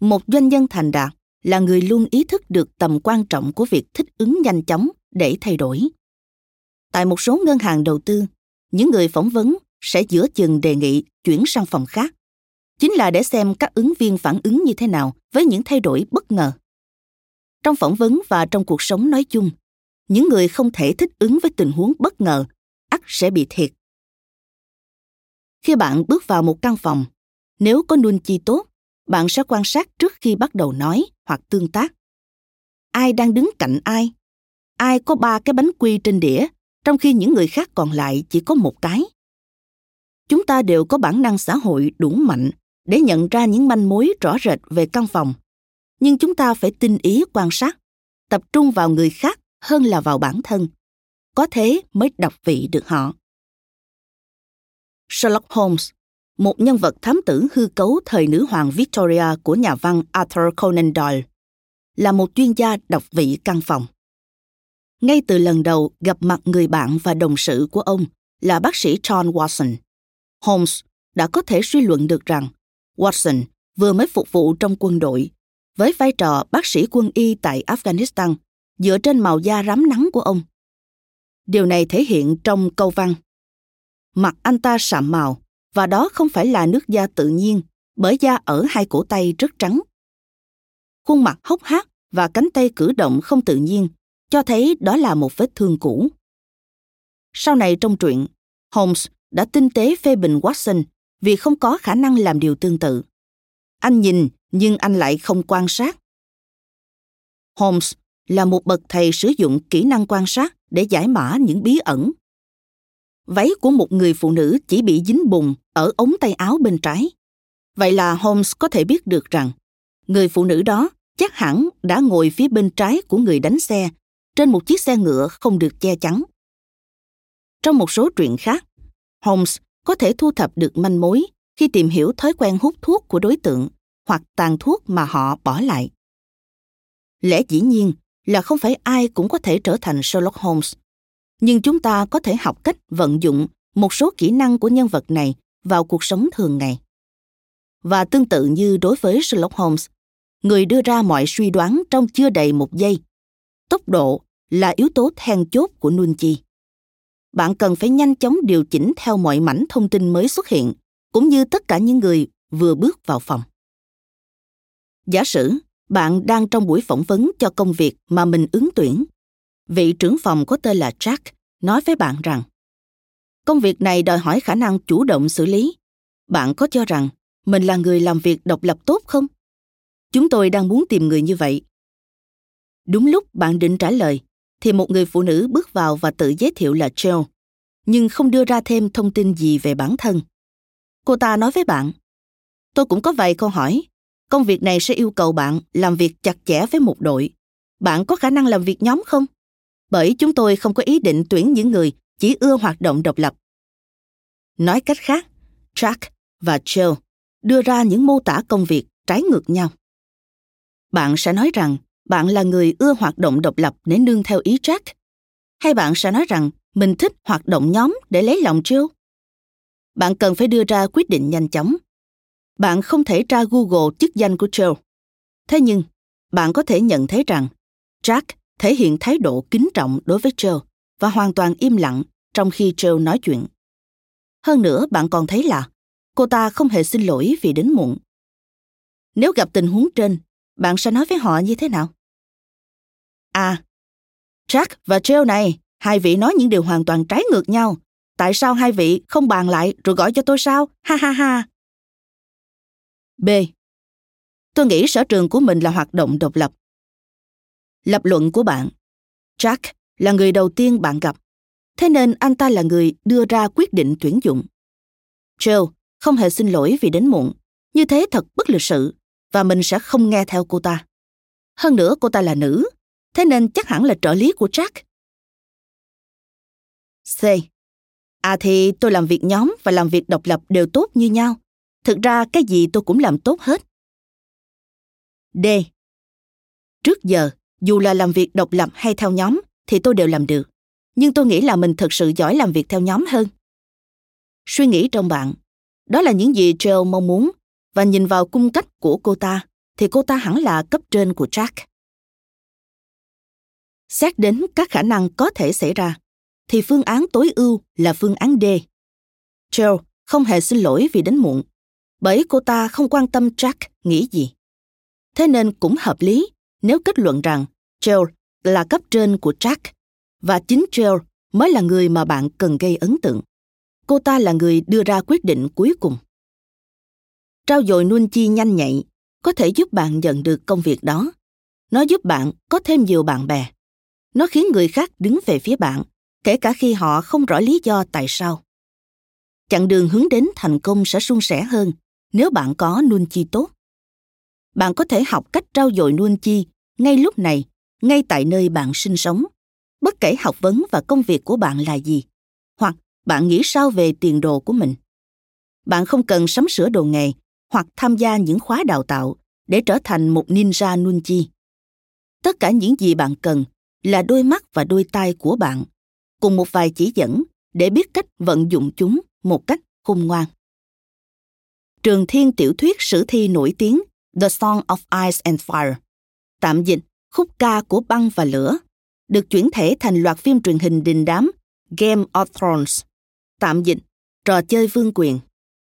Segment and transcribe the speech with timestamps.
[0.00, 3.64] Một doanh nhân thành đạt là người luôn ý thức được tầm quan trọng của
[3.64, 5.80] việc thích ứng nhanh chóng để thay đổi.
[6.92, 8.24] Tại một số ngân hàng đầu tư,
[8.70, 12.14] những người phỏng vấn sẽ giữa chừng đề nghị chuyển sang phòng khác.
[12.78, 15.80] Chính là để xem các ứng viên phản ứng như thế nào với những thay
[15.80, 16.52] đổi bất ngờ.
[17.64, 19.50] Trong phỏng vấn và trong cuộc sống nói chung,
[20.08, 22.44] những người không thể thích ứng với tình huống bất ngờ,
[22.90, 23.72] ắt sẽ bị thiệt.
[25.62, 27.04] Khi bạn bước vào một căn phòng,
[27.58, 28.66] nếu có nuôn chi tốt,
[29.06, 31.92] bạn sẽ quan sát trước khi bắt đầu nói hoặc tương tác.
[32.90, 34.12] Ai đang đứng cạnh ai?
[34.76, 36.46] Ai có ba cái bánh quy trên đĩa?
[36.84, 39.02] Trong khi những người khác còn lại chỉ có một cái.
[40.28, 42.50] Chúng ta đều có bản năng xã hội đủ mạnh
[42.84, 45.34] để nhận ra những manh mối rõ rệt về căn phòng.
[46.00, 47.78] Nhưng chúng ta phải tinh ý quan sát,
[48.30, 50.68] tập trung vào người khác hơn là vào bản thân.
[51.34, 53.12] Có thế mới đọc vị được họ.
[55.08, 55.90] Sherlock holmes,
[56.38, 60.44] một nhân vật thám tử hư cấu thời nữ hoàng victoria của nhà văn arthur
[60.56, 61.22] conan doyle,
[61.96, 63.86] là một chuyên gia đọc vị căn phòng
[65.00, 68.04] ngay từ lần đầu gặp mặt người bạn và đồng sự của ông
[68.40, 69.76] là bác sĩ John Watson.
[70.44, 70.80] Holmes
[71.14, 72.48] đã có thể suy luận được rằng
[72.96, 73.44] Watson
[73.76, 75.30] vừa mới phục vụ trong quân đội
[75.76, 78.34] với vai trò bác sĩ quân y tại Afghanistan
[78.78, 80.42] dựa trên màu da rám nắng của ông.
[81.46, 83.14] Điều này thể hiện trong câu văn.
[84.14, 85.42] Mặt anh ta sạm màu
[85.74, 87.62] và đó không phải là nước da tự nhiên
[87.96, 89.80] bởi da ở hai cổ tay rất trắng.
[91.04, 93.88] Khuôn mặt hốc hác và cánh tay cử động không tự nhiên
[94.30, 96.08] cho thấy đó là một vết thương cũ.
[97.32, 98.26] Sau này trong truyện,
[98.74, 100.82] Holmes đã tinh tế phê bình Watson
[101.20, 103.02] vì không có khả năng làm điều tương tự.
[103.78, 105.98] Anh nhìn nhưng anh lại không quan sát.
[107.60, 107.92] Holmes
[108.28, 111.78] là một bậc thầy sử dụng kỹ năng quan sát để giải mã những bí
[111.78, 112.12] ẩn.
[113.26, 116.78] Váy của một người phụ nữ chỉ bị dính bùn ở ống tay áo bên
[116.78, 117.10] trái.
[117.76, 119.50] Vậy là Holmes có thể biết được rằng
[120.06, 123.90] người phụ nữ đó chắc hẳn đã ngồi phía bên trái của người đánh xe
[124.38, 126.22] trên một chiếc xe ngựa không được che chắn.
[127.62, 128.64] Trong một số truyện khác,
[129.24, 131.22] Holmes có thể thu thập được manh mối
[131.56, 133.68] khi tìm hiểu thói quen hút thuốc của đối tượng
[134.08, 135.90] hoặc tàn thuốc mà họ bỏ lại.
[137.20, 137.92] Lẽ dĩ nhiên
[138.26, 140.74] là không phải ai cũng có thể trở thành Sherlock Holmes,
[141.40, 144.88] nhưng chúng ta có thể học cách vận dụng một số kỹ năng của nhân
[144.88, 146.78] vật này vào cuộc sống thường ngày.
[147.82, 149.86] Và tương tự như đối với Sherlock Holmes,
[150.42, 152.98] người đưa ra mọi suy đoán trong chưa đầy một giây.
[153.68, 156.36] Tốc độ là yếu tố then chốt của Nunchi.
[157.32, 160.72] Bạn cần phải nhanh chóng điều chỉnh theo mọi mảnh thông tin mới xuất hiện,
[161.12, 163.42] cũng như tất cả những người vừa bước vào phòng.
[165.06, 165.58] Giả sử
[165.88, 169.04] bạn đang trong buổi phỏng vấn cho công việc mà mình ứng tuyển.
[169.68, 171.18] Vị trưởng phòng có tên là Jack
[171.62, 172.42] nói với bạn rằng
[173.44, 175.76] công việc này đòi hỏi khả năng chủ động xử lý.
[176.28, 177.08] Bạn có cho rằng
[177.46, 179.26] mình là người làm việc độc lập tốt không?
[180.12, 181.62] Chúng tôi đang muốn tìm người như vậy.
[182.86, 184.20] Đúng lúc bạn định trả lời,
[184.60, 187.24] thì một người phụ nữ bước vào và tự giới thiệu là Jill,
[187.86, 190.20] nhưng không đưa ra thêm thông tin gì về bản thân.
[191.04, 191.92] Cô ta nói với bạn,
[192.74, 193.82] tôi cũng có vài câu hỏi.
[194.30, 197.30] Công việc này sẽ yêu cầu bạn làm việc chặt chẽ với một đội.
[197.80, 199.26] Bạn có khả năng làm việc nhóm không?
[199.90, 203.18] Bởi chúng tôi không có ý định tuyển những người chỉ ưa hoạt động độc
[203.18, 203.34] lập.
[204.58, 205.26] Nói cách khác,
[205.74, 205.96] Jack
[206.40, 206.94] và Jill
[207.42, 209.70] đưa ra những mô tả công việc trái ngược nhau.
[210.92, 211.76] Bạn sẽ nói rằng
[212.08, 214.80] bạn là người ưa hoạt động độc lập để nương theo ý Jack?
[215.58, 218.88] Hay bạn sẽ nói rằng mình thích hoạt động nhóm để lấy lòng Jill?
[219.94, 221.76] Bạn cần phải đưa ra quyết định nhanh chóng.
[222.58, 224.74] Bạn không thể tra Google chức danh của Jill.
[225.48, 225.82] Thế nhưng,
[226.32, 227.48] bạn có thể nhận thấy rằng
[228.04, 228.22] Jack
[228.58, 230.60] thể hiện thái độ kính trọng đối với Jill
[231.00, 232.02] và hoàn toàn im lặng
[232.34, 233.46] trong khi Jill nói chuyện.
[234.46, 235.68] Hơn nữa, bạn còn thấy là
[236.14, 237.98] cô ta không hề xin lỗi vì đến muộn.
[239.14, 240.18] Nếu gặp tình huống trên,
[240.56, 241.88] bạn sẽ nói với họ như thế nào?
[243.38, 243.62] À,
[244.48, 247.76] Jack và Jill này, hai vị nói những điều hoàn toàn trái ngược nhau.
[248.16, 250.68] Tại sao hai vị không bàn lại rồi gọi cho tôi sao?
[250.82, 251.48] Ha ha ha.
[253.16, 253.28] B.
[254.54, 256.52] Tôi nghĩ sở trường của mình là hoạt động độc lập.
[257.84, 258.68] Lập luận của bạn.
[259.38, 261.16] Jack là người đầu tiên bạn gặp.
[261.76, 264.42] Thế nên anh ta là người đưa ra quyết định tuyển dụng.
[265.40, 267.32] Jill không hề xin lỗi vì đến muộn.
[267.74, 268.94] Như thế thật bất lịch sự
[269.32, 270.84] và mình sẽ không nghe theo cô ta.
[271.56, 272.68] Hơn nữa cô ta là nữ,
[273.18, 274.70] thế nên chắc hẳn là trợ lý của Jack.
[277.20, 277.24] C.
[278.22, 281.36] À thì tôi làm việc nhóm và làm việc độc lập đều tốt như nhau.
[281.84, 283.62] Thực ra cái gì tôi cũng làm tốt hết.
[285.34, 285.46] D.
[286.84, 290.26] Trước giờ, dù là làm việc độc lập hay theo nhóm, thì tôi đều làm
[290.26, 290.50] được.
[290.94, 293.28] Nhưng tôi nghĩ là mình thực sự giỏi làm việc theo nhóm hơn.
[294.46, 295.34] Suy nghĩ trong bạn,
[295.86, 297.30] đó là những gì Jill mong muốn
[297.74, 301.14] và nhìn vào cung cách của cô ta, thì cô ta hẳn là cấp trên
[301.14, 301.64] của Jack.
[303.88, 305.96] Xét đến các khả năng có thể xảy ra,
[306.48, 308.44] thì phương án tối ưu là phương án D.
[309.52, 311.42] Joe không hề xin lỗi vì đến muộn,
[312.00, 314.32] bởi cô ta không quan tâm Jack nghĩ gì.
[315.16, 316.28] Thế nên cũng hợp lý
[316.62, 317.44] nếu kết luận rằng
[317.84, 318.04] Joe
[318.44, 319.56] là cấp trên của Jack
[320.20, 320.98] và chính Joe
[321.32, 323.20] mới là người mà bạn cần gây ấn tượng.
[323.86, 325.96] Cô ta là người đưa ra quyết định cuối cùng.
[327.46, 328.84] Trao dồi nuôn chi nhanh nhạy
[329.22, 331.12] có thể giúp bạn nhận được công việc đó.
[331.70, 333.50] Nó giúp bạn có thêm nhiều bạn bè.
[334.18, 335.82] Nó khiến người khác đứng về phía bạn,
[336.24, 338.42] kể cả khi họ không rõ lý do tại sao.
[339.48, 341.72] Chặng đường hướng đến thành công sẽ suôn sẻ hơn
[342.12, 343.50] nếu bạn có nuôn chi tốt.
[344.54, 346.46] Bạn có thể học cách trao dồi nuôn chi
[346.78, 347.44] ngay lúc này,
[347.82, 349.24] ngay tại nơi bạn sinh sống,
[349.80, 352.02] bất kể học vấn và công việc của bạn là gì,
[352.60, 352.74] hoặc
[353.06, 354.74] bạn nghĩ sao về tiền đồ của mình.
[355.66, 357.12] Bạn không cần sắm sửa đồ nghề
[357.52, 361.28] hoặc tham gia những khóa đào tạo để trở thành một ninja nunchi.
[362.22, 363.44] Tất cả những gì bạn cần
[363.82, 365.64] là đôi mắt và đôi tai của bạn,
[366.20, 367.22] cùng một vài chỉ dẫn
[367.54, 370.24] để biết cách vận dụng chúng một cách khôn ngoan.
[371.82, 373.80] Trường thiên tiểu thuyết sử thi nổi tiếng
[374.20, 375.74] The Song of Ice and Fire,
[376.40, 378.58] tạm dịch khúc ca của băng và lửa,
[379.08, 381.30] được chuyển thể thành loạt phim truyền hình đình đám
[381.78, 382.80] Game of Thrones,
[383.40, 383.78] tạm dịch
[384.24, 385.18] trò chơi vương quyền,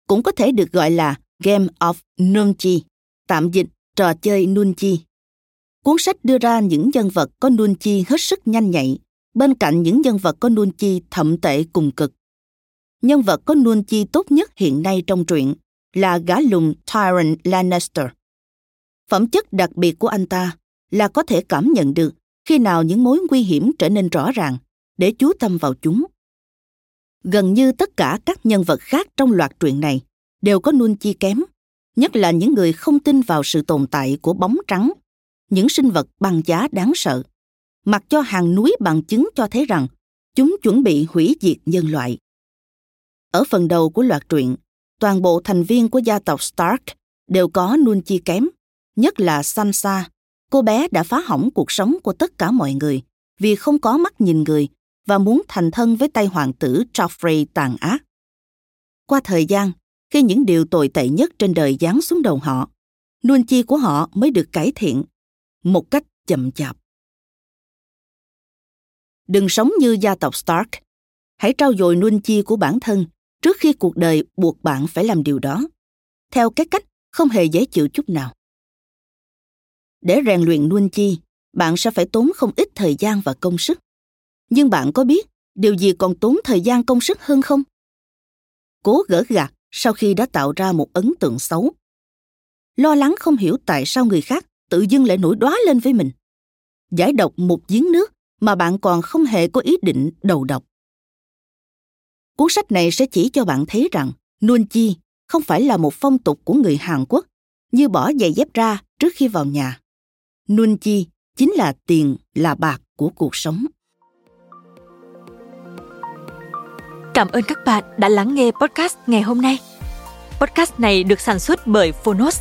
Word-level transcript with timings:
cũng 0.07 0.23
có 0.23 0.33
thể 0.33 0.53
được 0.53 0.73
gọi 0.73 0.91
là 0.91 1.21
Game 1.43 1.67
of 1.79 1.95
Nunchi, 2.21 2.83
tạm 3.27 3.51
dịch 3.51 3.67
trò 3.97 4.15
chơi 4.23 4.47
Nunchi. 4.47 5.01
Cuốn 5.85 5.97
sách 5.99 6.17
đưa 6.23 6.39
ra 6.39 6.61
những 6.61 6.91
nhân 6.95 7.09
vật 7.09 7.31
có 7.41 7.51
Nunchi 7.51 8.05
hết 8.09 8.21
sức 8.21 8.49
nhanh 8.49 8.71
nhạy, 8.71 8.99
bên 9.35 9.55
cạnh 9.55 9.83
những 9.83 10.01
nhân 10.01 10.19
vật 10.19 10.37
có 10.41 10.49
Nunchi 10.49 11.01
thậm 11.11 11.41
tệ 11.41 11.65
cùng 11.73 11.91
cực. 11.91 12.13
Nhân 13.03 13.23
vật 13.23 13.43
có 13.45 13.55
Nunchi 13.55 14.05
tốt 14.05 14.31
nhất 14.31 14.51
hiện 14.57 14.83
nay 14.83 15.03
trong 15.07 15.25
truyện 15.25 15.55
là 15.95 16.19
gã 16.19 16.41
lùng 16.41 16.75
Tyrion 16.87 17.37
Lannister. 17.45 18.07
Phẩm 19.09 19.29
chất 19.29 19.53
đặc 19.53 19.77
biệt 19.77 19.99
của 19.99 20.09
anh 20.09 20.27
ta 20.27 20.57
là 20.91 21.09
có 21.09 21.23
thể 21.23 21.43
cảm 21.49 21.73
nhận 21.73 21.95
được 21.95 22.15
khi 22.45 22.59
nào 22.59 22.83
những 22.83 23.05
mối 23.05 23.21
nguy 23.31 23.43
hiểm 23.43 23.73
trở 23.79 23.89
nên 23.89 24.09
rõ 24.09 24.33
ràng 24.33 24.57
để 24.99 25.13
chú 25.13 25.33
tâm 25.33 25.59
vào 25.59 25.75
chúng. 25.83 26.07
Gần 27.25 27.55
như 27.55 27.73
tất 27.73 27.97
cả 27.97 28.19
các 28.27 28.47
nhân 28.47 28.63
vật 28.63 28.81
khác 28.81 29.07
trong 29.17 29.33
loạt 29.33 29.61
truyện 29.61 29.81
này 29.81 30.01
đều 30.43 30.61
có 30.61 30.73
nuôn 30.73 30.97
chi 30.97 31.13
kém, 31.13 31.43
nhất 31.97 32.17
là 32.17 32.31
những 32.31 32.55
người 32.55 32.73
không 32.73 32.99
tin 32.99 33.21
vào 33.21 33.43
sự 33.45 33.63
tồn 33.63 33.87
tại 33.87 34.19
của 34.23 34.33
bóng 34.33 34.57
trắng, 34.67 34.93
những 35.51 35.69
sinh 35.69 35.91
vật 35.91 36.07
băng 36.21 36.43
giá 36.45 36.69
đáng 36.73 36.93
sợ, 36.95 37.23
mặc 37.85 38.05
cho 38.09 38.21
hàng 38.21 38.55
núi 38.55 38.77
bằng 38.81 39.03
chứng 39.03 39.29
cho 39.35 39.47
thấy 39.47 39.65
rằng 39.65 39.87
chúng 40.35 40.57
chuẩn 40.63 40.83
bị 40.83 41.07
hủy 41.11 41.37
diệt 41.41 41.57
nhân 41.67 41.91
loại. 41.91 42.19
Ở 43.33 43.45
phần 43.51 43.69
đầu 43.69 43.91
của 43.91 44.03
loạt 44.03 44.29
truyện, 44.29 44.57
toàn 45.01 45.23
bộ 45.23 45.41
thành 45.45 45.63
viên 45.63 45.89
của 45.89 45.99
gia 45.99 46.19
tộc 46.19 46.43
Stark 46.43 46.83
đều 47.29 47.49
có 47.49 47.77
nuôn 47.77 48.03
chi 48.03 48.19
kém, 48.25 48.49
nhất 48.97 49.21
là 49.21 49.43
Sansa, 49.43 50.09
cô 50.51 50.63
bé 50.63 50.89
đã 50.91 51.03
phá 51.03 51.21
hỏng 51.21 51.51
cuộc 51.55 51.71
sống 51.71 51.97
của 52.03 52.13
tất 52.13 52.39
cả 52.39 52.51
mọi 52.51 52.75
người 52.75 53.03
vì 53.39 53.55
không 53.55 53.79
có 53.79 53.99
mắt 53.99 54.21
nhìn 54.21 54.45
người 54.45 54.69
và 55.07 55.19
muốn 55.19 55.43
thành 55.49 55.71
thân 55.71 55.97
với 55.97 56.09
tay 56.09 56.27
hoàng 56.27 56.53
tử 56.53 56.85
Joffrey 56.93 57.47
tàn 57.55 57.77
ác. 57.81 58.05
Qua 59.07 59.21
thời 59.25 59.47
gian, 59.47 59.73
khi 60.11 60.23
những 60.23 60.47
điều 60.47 60.65
tồi 60.65 60.89
tệ 60.89 61.09
nhất 61.09 61.31
trên 61.39 61.55
đời 61.55 61.77
giáng 61.81 62.01
xuống 62.01 62.23
đầu 62.23 62.37
họ, 62.37 62.71
nuôn 63.25 63.43
chi 63.43 63.63
của 63.63 63.77
họ 63.77 64.09
mới 64.15 64.31
được 64.31 64.53
cải 64.53 64.73
thiện 64.75 65.03
một 65.63 65.91
cách 65.91 66.05
chậm 66.27 66.53
chạp. 66.53 66.77
Đừng 69.29 69.49
sống 69.49 69.73
như 69.79 69.97
gia 70.01 70.15
tộc 70.15 70.37
Stark. 70.37 70.69
Hãy 71.37 71.55
trao 71.59 71.75
dồi 71.75 71.97
nuông 71.97 72.21
chi 72.21 72.43
của 72.43 72.57
bản 72.57 72.81
thân 72.81 73.07
trước 73.43 73.57
khi 73.61 73.73
cuộc 73.73 73.97
đời 73.97 74.25
buộc 74.37 74.63
bạn 74.63 74.87
phải 74.87 75.05
làm 75.05 75.23
điều 75.23 75.39
đó, 75.39 75.69
theo 76.33 76.51
cái 76.51 76.67
cách 76.71 76.85
không 77.11 77.29
hề 77.29 77.45
dễ 77.45 77.65
chịu 77.65 77.89
chút 77.89 78.09
nào. 78.09 78.35
Để 80.01 80.21
rèn 80.27 80.43
luyện 80.43 80.69
nuông 80.69 80.89
chi, 80.89 81.19
bạn 81.53 81.77
sẽ 81.77 81.91
phải 81.91 82.07
tốn 82.13 82.31
không 82.37 82.51
ít 82.57 82.69
thời 82.75 82.97
gian 82.99 83.21
và 83.25 83.35
công 83.41 83.59
sức. 83.59 83.79
Nhưng 84.51 84.71
bạn 84.71 84.93
có 84.95 85.05
biết 85.05 85.27
điều 85.55 85.75
gì 85.75 85.93
còn 85.99 86.19
tốn 86.19 86.37
thời 86.45 86.61
gian 86.61 86.85
công 86.85 87.01
sức 87.01 87.23
hơn 87.23 87.43
không? 87.43 87.63
Cố 88.83 89.03
gỡ 89.09 89.25
gạt 89.29 89.53
sau 89.71 89.93
khi 89.93 90.15
đã 90.15 90.27
tạo 90.27 90.53
ra 90.57 90.73
một 90.73 90.93
ấn 90.93 91.13
tượng 91.21 91.39
xấu. 91.39 91.73
Lo 92.77 92.95
lắng 92.95 93.15
không 93.21 93.37
hiểu 93.37 93.57
tại 93.67 93.83
sao 93.87 94.05
người 94.05 94.21
khác 94.21 94.47
tự 94.71 94.87
dưng 94.89 95.05
lại 95.05 95.19
nổi 95.19 95.37
đóa 95.37 95.59
lên 95.67 95.79
với 95.79 95.93
mình. 95.93 96.11
Giải 96.91 97.13
độc 97.13 97.33
một 97.37 97.61
giếng 97.69 97.93
nước 97.93 98.13
mà 98.41 98.55
bạn 98.55 98.79
còn 98.79 99.03
không 99.03 99.25
hề 99.25 99.49
có 99.49 99.61
ý 99.61 99.77
định 99.83 100.11
đầu 100.23 100.45
độc. 100.45 100.65
Cuốn 102.37 102.49
sách 102.51 102.73
này 102.73 102.91
sẽ 102.91 103.07
chỉ 103.07 103.31
cho 103.33 103.45
bạn 103.45 103.65
thấy 103.69 103.89
rằng 103.93 104.13
nuôn 104.43 104.65
chi 104.67 104.97
không 105.29 105.43
phải 105.43 105.61
là 105.61 105.77
một 105.77 105.95
phong 105.95 106.19
tục 106.19 106.41
của 106.45 106.55
người 106.55 106.77
Hàn 106.77 107.05
Quốc 107.09 107.27
như 107.73 107.89
bỏ 107.89 108.11
giày 108.21 108.33
dép 108.33 108.55
ra 108.55 108.83
trước 108.99 109.13
khi 109.17 109.29
vào 109.29 109.45
nhà. 109.45 109.81
Nuôn 110.49 110.77
chi 110.77 111.07
chính 111.37 111.51
là 111.51 111.73
tiền, 111.87 112.17
là 112.35 112.55
bạc 112.55 112.81
của 112.97 113.09
cuộc 113.09 113.37
sống. 113.37 113.67
Cảm 117.15 117.29
ơn 117.29 117.43
các 117.49 117.59
bạn 117.67 117.85
đã 117.99 118.09
lắng 118.09 118.35
nghe 118.35 118.51
podcast 118.51 118.97
ngày 119.07 119.23
hôm 119.23 119.41
nay. 119.41 119.59
Podcast 120.41 120.81
này 120.81 121.05
được 121.05 121.21
sản 121.21 121.39
xuất 121.39 121.67
bởi 121.67 121.93
Phonos, 121.93 122.41